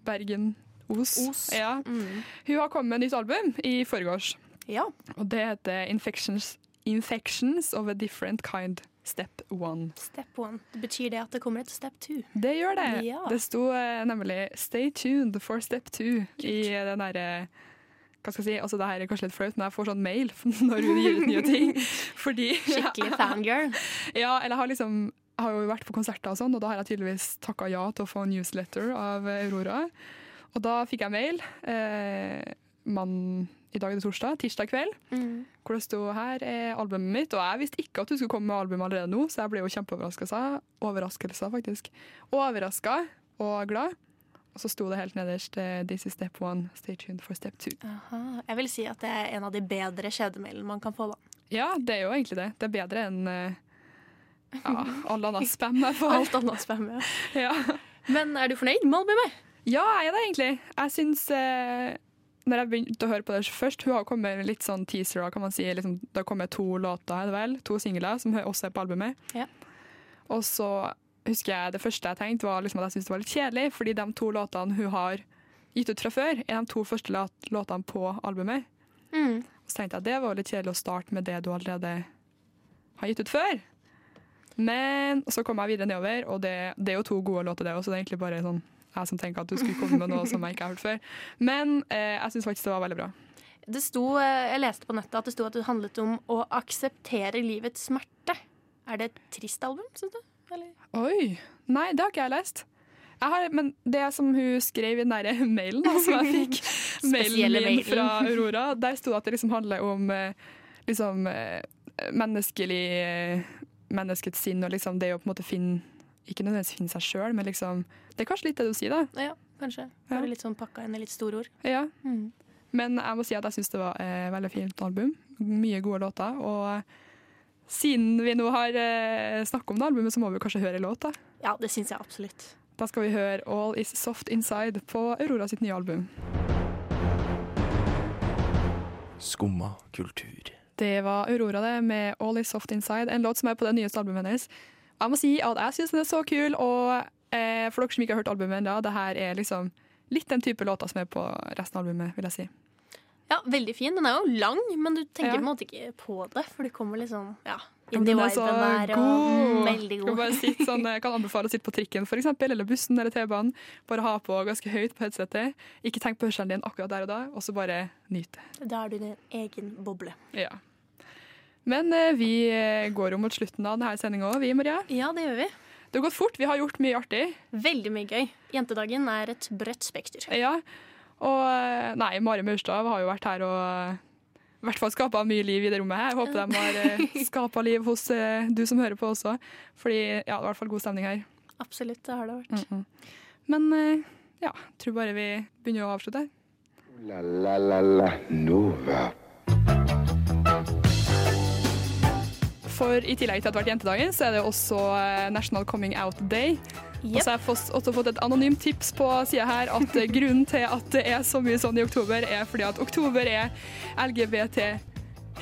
Bergen, 0.06 0.56
Os, 0.90 1.18
Os. 1.30 1.50
Ja, 1.54 1.78
Mm. 1.86 2.24
hun 2.48 2.56
har 2.58 2.68
kommet 2.68 2.90
med 2.90 3.00
nytt 3.06 3.14
album 3.14 3.54
i 3.64 3.84
forgårs. 3.86 4.36
ja. 4.68 4.84
Og 5.18 5.30
det 5.30 5.40
heter 5.48 5.86
Infections, 5.88 6.58
Infections 6.86 7.74
of 7.74 7.88
a 7.88 7.94
Different 7.94 8.42
Kind, 8.44 8.82
Step 9.04 9.42
One. 9.50 9.92
Step 9.98 10.38
one. 10.38 10.60
Det 10.74 10.82
betyr 10.82 11.10
det 11.10 11.20
at 11.24 11.34
det 11.34 11.42
kommer 11.42 11.66
et 11.66 11.72
step 11.74 11.94
two. 12.00 12.22
Det 12.34 12.54
gjør 12.60 12.78
det. 12.78 12.90
Ja. 13.08 13.24
Det 13.30 13.42
sto 13.42 13.72
eh, 13.74 14.06
nemlig 14.06 14.50
'Stay 14.56 14.92
tuned 14.92 15.40
for 15.42 15.60
step 15.60 15.90
two' 15.90 16.26
i 16.38 16.62
den 16.70 17.00
derre 17.00 17.48
hva 18.22 18.30
skal 18.30 18.44
jeg 18.46 18.52
si, 18.52 18.62
altså 18.62 18.78
det 18.78 18.86
her 18.86 19.02
er 19.02 19.10
kanskje 19.10 19.28
litt 19.28 19.34
flaut, 19.34 19.56
men 19.58 19.66
jeg 19.66 19.74
får 19.74 19.88
sånn 19.90 20.04
mail 20.06 20.32
når 20.70 20.86
hun 20.86 21.00
gir 21.02 21.16
ut 21.18 21.28
nye 21.30 21.42
ting. 21.42 21.72
Fordi 22.24 22.52
Skikkelig 22.68 23.18
fangirl. 23.18 23.74
Ja, 24.24 24.36
eller 24.38 24.54
jeg 24.54 24.62
har 24.62 24.72
liksom 24.76 25.02
jeg 25.42 25.48
har 25.48 25.56
jo 25.58 25.70
vært 25.72 25.88
på 25.88 25.96
konserter 25.96 26.30
og 26.30 26.38
sånn, 26.38 26.54
og 26.54 26.62
da 26.62 26.70
har 26.70 26.82
jeg 26.82 26.92
tydeligvis 26.92 27.40
takka 27.42 27.66
ja 27.72 27.82
til 27.98 28.06
å 28.06 28.10
få 28.10 28.28
en 28.28 28.34
newsletter 28.36 28.92
av 28.94 29.26
Aurora. 29.26 29.88
Og 30.54 30.62
da 30.62 30.84
fikk 30.86 31.02
jeg 31.02 31.14
mail 31.16 31.42
eh, 31.66 32.44
mann, 32.94 33.48
i 33.74 33.80
dag 33.80 33.92
er 33.92 33.96
det 34.00 34.04
torsdag, 34.04 34.38
tirsdag 34.42 34.68
kveld, 34.72 34.94
Mm. 35.12 35.46
hvor 35.64 35.76
det 35.78 35.84
sto 35.84 36.12
her 36.14 36.44
er 36.44 36.76
albumet 36.76 37.12
mitt. 37.14 37.34
Og 37.34 37.40
jeg 37.40 37.60
visste 37.60 37.78
ikke 37.84 38.02
at 38.02 38.08
du 38.10 38.18
skulle 38.18 38.30
komme 38.30 38.48
med 38.48 38.56
album 38.56 38.82
allerede 38.82 39.08
nå, 39.10 39.28
så 39.32 39.44
jeg 39.44 39.50
ble 39.54 39.60
jo 39.64 39.72
kjempeoverraska. 39.72 41.50
Faktisk. 41.52 41.90
Overraska 42.32 43.06
og 43.40 43.68
glad. 43.68 43.96
Og 44.54 44.60
så 44.60 44.68
sto 44.70 44.90
det 44.92 44.98
helt 45.00 45.16
nederst 45.16 45.56
eh, 45.58 45.84
'This 45.84 46.06
is 46.06 46.14
step 46.14 46.42
one, 46.42 46.70
stay 46.76 46.96
tuned 46.96 47.22
for 47.22 47.34
step 47.34 47.56
two'. 47.58 47.78
Aha. 47.88 48.42
Jeg 48.48 48.58
vil 48.58 48.68
si 48.70 48.86
at 48.86 49.00
det 49.00 49.10
er 49.10 49.38
en 49.38 49.44
av 49.46 49.52
de 49.54 49.62
bedre 49.62 50.12
kjedemailene 50.12 50.66
man 50.66 50.80
kan 50.80 50.94
få. 50.94 51.08
da. 51.08 51.16
Ja, 51.50 51.70
det 51.78 51.90
er 51.96 52.02
jo 52.04 52.12
egentlig 52.12 52.36
det. 52.36 52.54
Det 52.60 52.64
er 52.68 52.88
bedre 52.88 53.06
enn 53.08 53.28
eh, 53.28 53.54
ja, 54.66 54.86
all 55.08 55.24
annen 55.26 55.46
spam 55.48 55.76
jeg 55.80 55.96
får. 55.96 56.12
Alt 56.12 56.36
annet 56.36 56.60
spam. 56.62 56.90
Ja. 56.90 57.00
Ja. 57.48 57.78
Men 58.10 58.36
er 58.36 58.48
du 58.50 58.56
fornøyd 58.56 58.84
med 58.84 58.98
albumet? 59.00 59.32
Ja, 59.66 59.84
jeg 60.02 60.08
er 60.08 60.12
det 60.12 60.22
egentlig. 60.26 60.60
Jeg 60.78 60.92
syns 60.92 61.32
eh, 61.32 61.96
Når 62.46 62.58
jeg 62.58 62.70
begynte 62.72 63.06
å 63.06 63.12
høre 63.12 63.24
på 63.28 63.34
det 63.36 63.46
først 63.54 63.84
Hun 63.86 63.94
har 63.94 64.06
kommet 64.10 64.38
med 64.40 64.48
litt 64.50 64.64
sånn 64.66 64.86
teaser, 64.90 65.28
kan 65.30 65.44
man 65.44 65.52
si. 65.54 65.64
Liksom, 65.78 66.00
det 66.02 66.24
har 66.24 66.26
kommet 66.26 66.50
to 66.56 66.66
låter, 66.82 67.14
er 67.14 67.30
det 67.30 67.36
vel? 67.36 67.58
To 67.70 67.78
singler, 67.80 68.18
som 68.18 68.34
også 68.34 68.66
er 68.70 68.74
på 68.74 68.82
albumet. 68.82 69.16
Ja. 69.38 69.46
Og 70.32 70.42
så 70.48 70.70
husker 71.28 71.54
jeg 71.54 71.74
det 71.76 71.82
første 71.84 72.10
jeg 72.10 72.18
tenkte, 72.18 72.48
var 72.50 72.64
liksom 72.66 72.80
at 72.82 72.88
jeg 72.90 72.96
syntes 72.98 73.10
det 73.10 73.14
var 73.14 73.22
litt 73.22 73.36
kjedelig, 73.36 73.66
fordi 73.78 73.94
de 74.00 74.06
to 74.18 74.32
låtene 74.34 74.74
hun 74.80 74.90
har 74.96 75.22
gitt 75.78 75.90
ut 75.94 76.02
fra 76.02 76.10
før, 76.12 76.42
er 76.48 76.56
de 76.66 76.66
to 76.72 76.84
første 76.84 77.14
låt- 77.14 77.52
låtene 77.54 77.86
på 77.86 78.08
albumet. 78.26 78.66
Mm. 79.14 79.44
Så 79.68 79.76
tenkte 79.78 80.00
jeg 80.00 80.02
at 80.02 80.08
det 80.10 80.22
var 80.24 80.36
litt 80.36 80.50
kjedelig 80.50 80.74
å 80.74 80.82
starte 80.82 81.14
med 81.14 81.24
det 81.30 81.38
du 81.46 81.52
allerede 81.54 81.94
har 82.98 83.08
gitt 83.12 83.22
ut 83.22 83.30
før. 83.30 83.62
Men 84.58 85.22
så 85.32 85.44
kom 85.46 85.62
jeg 85.62 85.76
videre 85.76 85.88
nedover, 85.88 86.26
og 86.28 86.42
det, 86.44 86.74
det 86.78 86.94
er 86.94 87.00
jo 87.00 87.04
to 87.08 87.22
gode 87.22 87.46
låter, 87.48 87.64
det 87.70 87.76
også. 87.78 87.92
Det 87.92 88.00
er 88.00 88.04
egentlig 88.04 88.20
bare 88.20 88.42
sånn 88.44 88.62
jeg 88.92 89.10
som 89.12 89.20
tenker 89.20 89.44
at 89.44 89.52
du 89.52 89.58
skulle 89.60 89.78
komme 89.80 90.00
med 90.02 90.12
noe 90.12 90.28
som 90.30 90.44
jeg 90.44 90.56
ikke 90.56 90.68
har 90.68 90.74
hørt 90.76 90.84
før. 90.84 91.12
Men 91.40 91.78
eh, 91.94 92.18
jeg 92.18 92.36
syns 92.36 92.48
faktisk 92.50 92.68
det 92.68 92.74
var 92.76 92.84
veldig 92.86 93.00
bra. 93.00 93.12
Det 93.72 93.82
sto, 93.84 94.04
eh, 94.20 94.48
jeg 94.52 94.64
leste 94.64 94.90
på 94.90 94.96
nettet 94.98 95.20
at 95.20 95.30
det 95.30 95.36
sto 95.36 95.46
at 95.48 95.56
det 95.56 95.68
handlet 95.68 96.02
om 96.02 96.18
å 96.34 96.42
akseptere 96.58 97.44
livets 97.46 97.88
smerte. 97.90 98.36
Er 98.90 99.00
det 99.00 99.12
et 99.12 99.22
trist 99.38 99.64
album, 99.64 99.88
syns 99.98 100.16
du? 100.16 100.20
Eller? 100.52 100.72
Oi! 101.00 101.38
Nei, 101.72 101.92
det 101.96 102.04
har 102.04 102.12
ikke 102.12 102.26
jeg 102.26 102.34
lest. 102.34 102.66
Jeg 103.22 103.30
har, 103.30 103.46
men 103.54 103.70
det 103.86 104.08
som 104.16 104.32
hun 104.34 104.64
skrev 104.66 105.00
i 105.00 105.06
den 105.06 105.14
der 105.14 105.46
mailen 105.60 105.86
da, 105.86 105.94
som 106.02 106.18
jeg 106.20 106.34
fikk, 106.40 106.60
mailen 107.14 107.60
min 107.70 107.84
fra 107.86 108.08
Aurora, 108.26 108.66
der 108.76 108.98
sto 109.00 109.14
det 109.14 109.22
at 109.22 109.30
det 109.30 109.38
liksom 109.38 109.54
handler 109.54 109.86
om 109.86 110.10
eh, 110.12 110.50
liksom, 110.90 111.28
eh, 111.32 111.62
menneskelig 112.12 112.86
Menneskets 113.92 114.40
sinn 114.40 114.64
og 114.64 114.72
liksom 114.72 115.02
det 115.02 115.10
å 115.12 115.18
på 115.20 115.26
en 115.26 115.30
måte 115.34 115.44
finne 115.44 115.82
Ikke 116.30 116.46
nødvendigvis 116.46 116.76
finne 116.78 116.92
seg 116.92 117.06
sjøl, 117.06 117.34
men 117.34 117.48
liksom 117.48 117.86
Det 118.14 118.24
er 118.24 118.30
kanskje 118.30 118.52
litt 118.52 118.60
det 118.62 118.68
du 118.70 118.76
sier, 118.78 118.94
da. 118.94 119.30
Ja, 119.32 119.34
kanskje. 119.62 119.88
Ja. 119.90 120.14
Bare 120.14 120.30
litt 120.30 120.44
sånn 120.44 120.58
pakka 120.58 120.86
inn 120.86 120.96
i 120.96 121.02
litt 121.02 121.14
store 121.14 121.42
ord. 121.42 121.50
Ja. 121.66 121.88
Mm. 122.06 122.32
Men 122.72 123.00
jeg 123.02 123.18
må 123.20 123.26
si 123.28 123.36
at 123.36 123.48
jeg 123.50 123.58
syns 123.58 123.74
det 123.74 123.82
var 123.82 123.98
et 124.00 124.32
veldig 124.32 124.52
fint 124.54 124.84
album. 124.86 125.16
Mye 125.42 125.82
gode 125.84 126.06
låter. 126.06 126.38
Og 126.40 127.72
siden 127.72 128.22
vi 128.24 128.36
nå 128.38 128.48
har 128.54 128.78
eh, 128.78 129.42
snakket 129.48 129.74
om 129.74 129.82
det 129.82 129.90
albumet, 129.90 130.14
så 130.14 130.24
må 130.24 130.30
vi 130.32 130.40
kanskje 130.44 130.64
høre 130.64 130.80
en 130.80 130.88
låt. 130.88 131.08
Da. 131.08 131.12
Ja, 131.44 131.56
det 131.60 131.72
syns 131.74 131.92
jeg 131.92 132.00
absolutt. 132.00 132.56
da 132.80 132.88
skal 132.90 133.04
vi 133.06 133.12
høre 133.14 133.44
All 133.46 133.76
Is 133.78 133.92
Soft 133.98 134.30
Inside 134.34 134.82
på 134.90 135.12
Aurora 135.20 135.48
sitt 135.48 135.62
nye 135.62 135.76
album. 135.76 136.08
Skumma 139.22 139.76
kultur. 139.94 140.50
Det 140.82 141.02
var 141.06 141.30
Aurora 141.30 141.62
det, 141.62 141.82
med 141.86 142.16
All 142.20 142.40
Is 142.42 142.50
Soft 142.50 142.72
Inside, 142.72 143.12
en 143.12 143.22
låt 143.22 143.38
som 143.38 143.52
er 143.52 143.56
på 143.56 143.68
det 143.68 143.76
nyeste 143.78 144.00
albumet 144.00 144.26
hennes. 144.26 144.48
Jeg 145.02 145.10
må 145.10 145.18
si 145.18 145.32
at 145.42 145.58
jeg 145.58 145.74
syns 145.80 145.92
den 145.96 146.04
er 146.04 146.10
så 146.10 146.22
kul, 146.28 146.56
og 146.62 146.92
eh, 147.34 147.68
for 147.74 147.82
dere 147.84 147.96
som 147.96 148.04
ikke 148.06 148.14
har 148.16 148.22
hørt 148.22 148.32
albumet 148.34 148.62
ennå, 148.62 148.78
det 148.86 148.94
her 148.94 149.18
er 149.18 149.38
liksom 149.40 149.72
litt 150.14 150.28
den 150.30 150.44
type 150.44 150.66
låter 150.68 150.92
som 150.92 151.02
er 151.02 151.08
på 151.10 151.24
resten 151.58 151.80
av 151.80 151.86
albumet, 151.88 152.14
vil 152.18 152.28
jeg 152.30 152.36
si. 152.36 152.50
Ja, 153.32 153.38
veldig 153.48 153.74
fin. 153.78 153.96
Den 153.96 154.06
er 154.10 154.18
jo 154.20 154.40
lang, 154.42 154.60
men 154.78 154.98
du 154.98 155.06
tenker 155.06 155.32
Ja. 155.32 155.38
på 155.38 155.40
en 155.40 155.48
måte 155.48 155.64
ikke 155.64 155.94
på 155.96 156.18
det, 156.34 156.44
for 156.52 156.64
det 156.68 156.74
kommer 156.76 157.00
sånn 157.08 157.30
ja, 157.48 157.56
inn 157.92 158.04
i 158.04 158.14
viben 158.14 158.36
der. 158.36 158.92
Og, 158.98 159.22
mm, 159.32 159.62
veldig 159.70 160.00
god. 160.02 160.18
bare 160.18 160.34
sitte 160.36 160.66
sånn, 160.68 160.84
jeg 160.84 161.02
kan 161.02 161.16
anbefale 161.16 161.48
å 161.48 161.54
sitte 161.54 161.64
på 161.64 161.72
trikken 161.72 162.06
for 162.06 162.20
eksempel, 162.20 162.52
eller 162.52 162.68
bussen 162.68 163.00
eller 163.00 163.10
T-banen. 163.10 163.54
Bare 163.88 164.02
ha 164.04 164.18
på 164.20 164.36
ganske 164.46 164.70
høyt 164.70 164.94
på 164.98 165.06
headsetet. 165.08 165.56
Ikke 165.82 166.04
tenk 166.04 166.20
på 166.20 166.28
hørselen 166.28 166.50
din 166.50 166.62
akkurat 166.68 166.90
der 166.92 167.08
og 167.08 167.08
da, 167.08 167.22
og 167.34 167.42
så 167.42 167.56
bare 167.56 167.90
nyte. 168.12 168.44
Da 168.60 168.84
er 168.84 168.90
du 168.90 168.98
din 169.00 169.16
egen 169.32 169.78
boble. 169.80 170.14
Ja. 170.36 170.50
Men 171.70 171.94
eh, 171.94 172.14
vi 172.18 172.32
eh, 172.50 172.90
går 172.96 173.16
jo 173.16 173.22
mot 173.22 173.34
slutten 173.36 173.66
av 173.68 173.78
denne 173.78 173.98
sendinga 174.02 174.32
òg, 174.32 174.40
vi, 174.44 174.54
Maria. 174.58 174.80
Ja, 174.90 175.12
det 175.16 175.28
gjør 175.28 175.42
vi. 175.44 175.50
Det 175.92 176.00
har 176.00 176.06
gått 176.08 176.18
fort. 176.18 176.40
Vi 176.40 176.48
har 176.48 176.58
gjort 176.58 176.80
mye 176.82 176.98
artig. 176.98 177.26
Veldig 177.52 177.92
mye 177.92 178.08
gøy. 178.08 178.30
Jentedagen 178.56 179.10
er 179.12 179.34
et 179.36 179.50
bredt 179.52 179.84
spekter. 179.86 180.26
Ja. 180.34 180.56
Og 181.22 181.42
eh, 181.46 181.92
nei, 182.00 182.16
Mari 182.24 182.46
Maurstad 182.48 182.88
har 182.88 183.04
jo 183.04 183.12
vært 183.12 183.28
her 183.30 183.46
og 183.46 184.00
i 184.62 184.68
hvert 184.70 184.78
fall 184.78 184.92
skapa 184.94 185.24
mye 185.26 185.42
liv 185.46 185.64
i 185.66 185.72
det 185.74 185.80
rommet 185.82 185.98
her. 185.98 186.12
Jeg 186.12 186.20
håper 186.20 186.38
de 186.38 186.60
har 186.60 186.76
uh, 187.02 187.22
skapa 187.26 187.64
liv 187.66 187.86
hos 187.86 188.06
eh, 188.14 188.50
du 188.54 188.62
som 188.70 188.82
hører 188.82 188.98
på 188.98 189.10
også. 189.10 189.36
Fordi 189.82 190.02
ja, 190.02 190.22
det 190.22 190.36
er 190.36 190.44
i 190.44 190.50
hvert 190.52 190.60
fall 190.60 190.74
god 190.74 190.84
stemning 190.84 191.08
her. 191.08 191.24
Absolutt, 191.62 192.02
det 192.06 192.18
har 192.18 192.30
det 192.30 192.38
vært. 192.44 193.10
Men 193.50 193.68
eh, 193.74 194.06
ja, 194.46 194.54
tror 194.82 194.98
bare 195.00 195.18
vi 195.18 195.28
begynner 195.66 195.88
å 195.88 195.96
avslutte 195.96 196.24
her. 196.24 196.30
La 197.10 197.24
la 197.26 197.58
la 197.58 197.82
la 197.82 198.12
Nova. 198.30 199.08
For 202.82 202.98
i 203.06 203.14
tillegg 203.14 203.44
til 203.44 203.52
at 203.52 203.54
det 203.54 203.60
har 203.60 203.62
vært 203.62 203.70
jentedagen, 203.76 204.14
så 204.16 204.28
er 204.28 204.38
det 204.38 204.42
også 204.42 204.80
eh, 204.98 205.28
National 205.34 205.68
Coming 205.70 205.94
Out 206.02 206.18
Day. 206.32 206.56
Og 207.02 207.20
så 207.22 207.36
har 207.36 207.38
jeg 207.38 207.58
også 207.78 207.94
fått 207.94 208.10
et 208.10 208.22
anonymt 208.26 208.62
tips 208.62 208.90
på 208.98 209.06
sida 209.30 209.46
her 209.46 209.70
at 209.74 209.96
eh, 210.02 210.10
grunnen 210.10 210.48
til 210.50 210.66
at 210.66 210.90
det 210.94 211.04
er 211.06 211.22
så 211.26 211.44
mye 211.46 211.60
sånn 211.62 211.78
i 211.78 211.86
oktober, 211.86 212.26
er 212.26 212.50
fordi 212.50 212.66
at 212.66 212.82
oktober 212.82 213.30
er 213.30 213.54
LGBT 214.02 214.72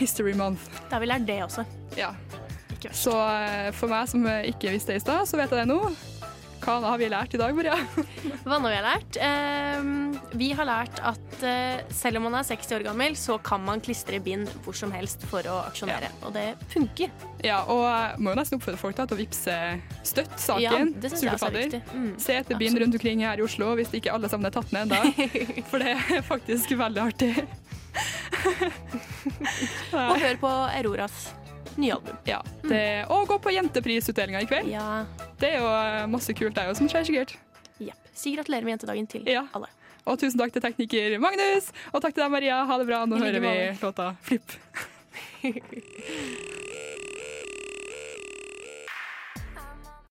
History 0.02 0.36
Month. 0.36 0.68
Da 0.90 0.98
har 0.98 1.06
vi 1.06 1.12
lært 1.14 1.28
det 1.32 1.40
også. 1.48 1.64
Ja. 2.00 2.12
Så 2.92 3.16
eh, 3.16 3.72
for 3.76 3.92
meg 3.92 4.12
som 4.12 4.28
ikke 4.28 4.76
visste 4.76 4.92
det 4.92 5.00
i 5.00 5.08
stad, 5.08 5.28
så 5.32 5.40
vet 5.40 5.56
jeg 5.56 5.64
det 5.64 5.72
nå. 5.72 6.19
Hva 6.60 6.76
har 6.84 7.00
vi 7.00 7.08
lært 7.10 7.34
i 7.34 7.40
dag, 7.40 7.54
Maria? 7.56 7.76
Hva 8.46 8.58
nå 8.60 8.68
har 8.68 8.74
vi 8.76 8.82
lært? 8.86 9.18
Ehm, 9.24 9.92
vi 10.38 10.50
har 10.58 10.68
lært 10.68 11.00
at 11.08 11.46
eh, 11.48 11.80
selv 11.96 12.20
om 12.20 12.28
man 12.28 12.36
er 12.40 12.46
60 12.48 12.76
år 12.78 12.86
gammel, 12.90 13.16
så 13.18 13.38
kan 13.44 13.64
man 13.66 13.82
klistre 13.84 14.20
bind 14.24 14.52
hvor 14.66 14.76
som 14.78 14.92
helst 14.94 15.24
for 15.32 15.46
å 15.50 15.60
aksjonere. 15.70 16.12
Og 16.28 16.36
det 16.36 16.46
funker. 16.74 17.14
Ja, 17.46 17.62
og 17.72 17.86
jeg 17.88 18.20
må 18.22 18.34
jo 18.36 18.40
nesten 18.42 18.60
oppfordre 18.60 18.82
folk 18.82 19.00
til 19.00 19.16
å 19.16 19.20
vippse 19.22 19.56
støtt 20.06 20.36
saken. 20.42 20.66
Ja, 20.68 20.84
det 21.00 21.14
synes 21.14 21.26
jeg 21.26 21.38
også 21.38 21.50
er 21.50 21.58
viktig. 21.58 21.82
Mm, 21.96 22.12
Se 22.22 22.38
etter 22.42 22.60
bind 22.60 22.84
rundt 22.84 23.00
omkring 23.00 23.24
her 23.26 23.40
i 23.42 23.48
Oslo, 23.48 23.72
hvis 23.80 23.96
ikke 23.96 24.14
alle 24.14 24.30
sammen 24.32 24.52
er 24.52 24.56
tatt 24.60 24.76
ned 24.76 24.94
ennå. 24.94 25.32
For 25.72 25.82
det 25.82 25.96
er 25.98 26.24
faktisk 26.28 26.76
veldig 26.80 27.06
artig. 27.08 27.34
Og 29.96 30.16
hør 30.22 30.40
på 30.44 30.50
Auroras 30.80 31.30
nye 31.80 31.94
album. 31.96 32.18
Ja, 32.28 32.42
det, 32.68 32.84
og 33.12 33.28
gå 33.32 33.38
på 33.44 33.54
jenteprisutdelinga 33.56 34.42
i 34.44 34.48
kveld. 34.50 34.70
Ja, 34.72 35.06
Det 35.40 35.54
er 35.54 35.60
jo 35.62 35.68
eh, 35.72 36.06
masse 36.12 36.34
kult 36.38 36.56
der 36.56 36.74
som 36.78 36.88
skjer 36.92 37.06
sikkert. 37.08 37.36
jepp. 37.80 37.96
Si 38.14 38.36
gratulerer 38.36 38.64
med 38.68 38.76
jentedagen 38.78 39.08
til 39.08 39.24
Ja. 39.30 39.46
alle. 39.56 39.68
Og 40.10 40.18
tusen 40.20 40.40
takk 40.40 40.52
til 40.56 40.62
tekniker 40.64 41.20
Magnus, 41.22 41.72
og 41.94 42.02
takk 42.02 42.14
til 42.16 42.24
deg, 42.24 42.32
Maria. 42.32 42.64
Ha 42.66 42.78
det 42.82 42.88
bra. 42.88 43.04
Nå 43.06 43.20
hører 43.22 43.40
vi 43.44 43.78
låta 43.84 44.16
Flipp. 44.26 44.52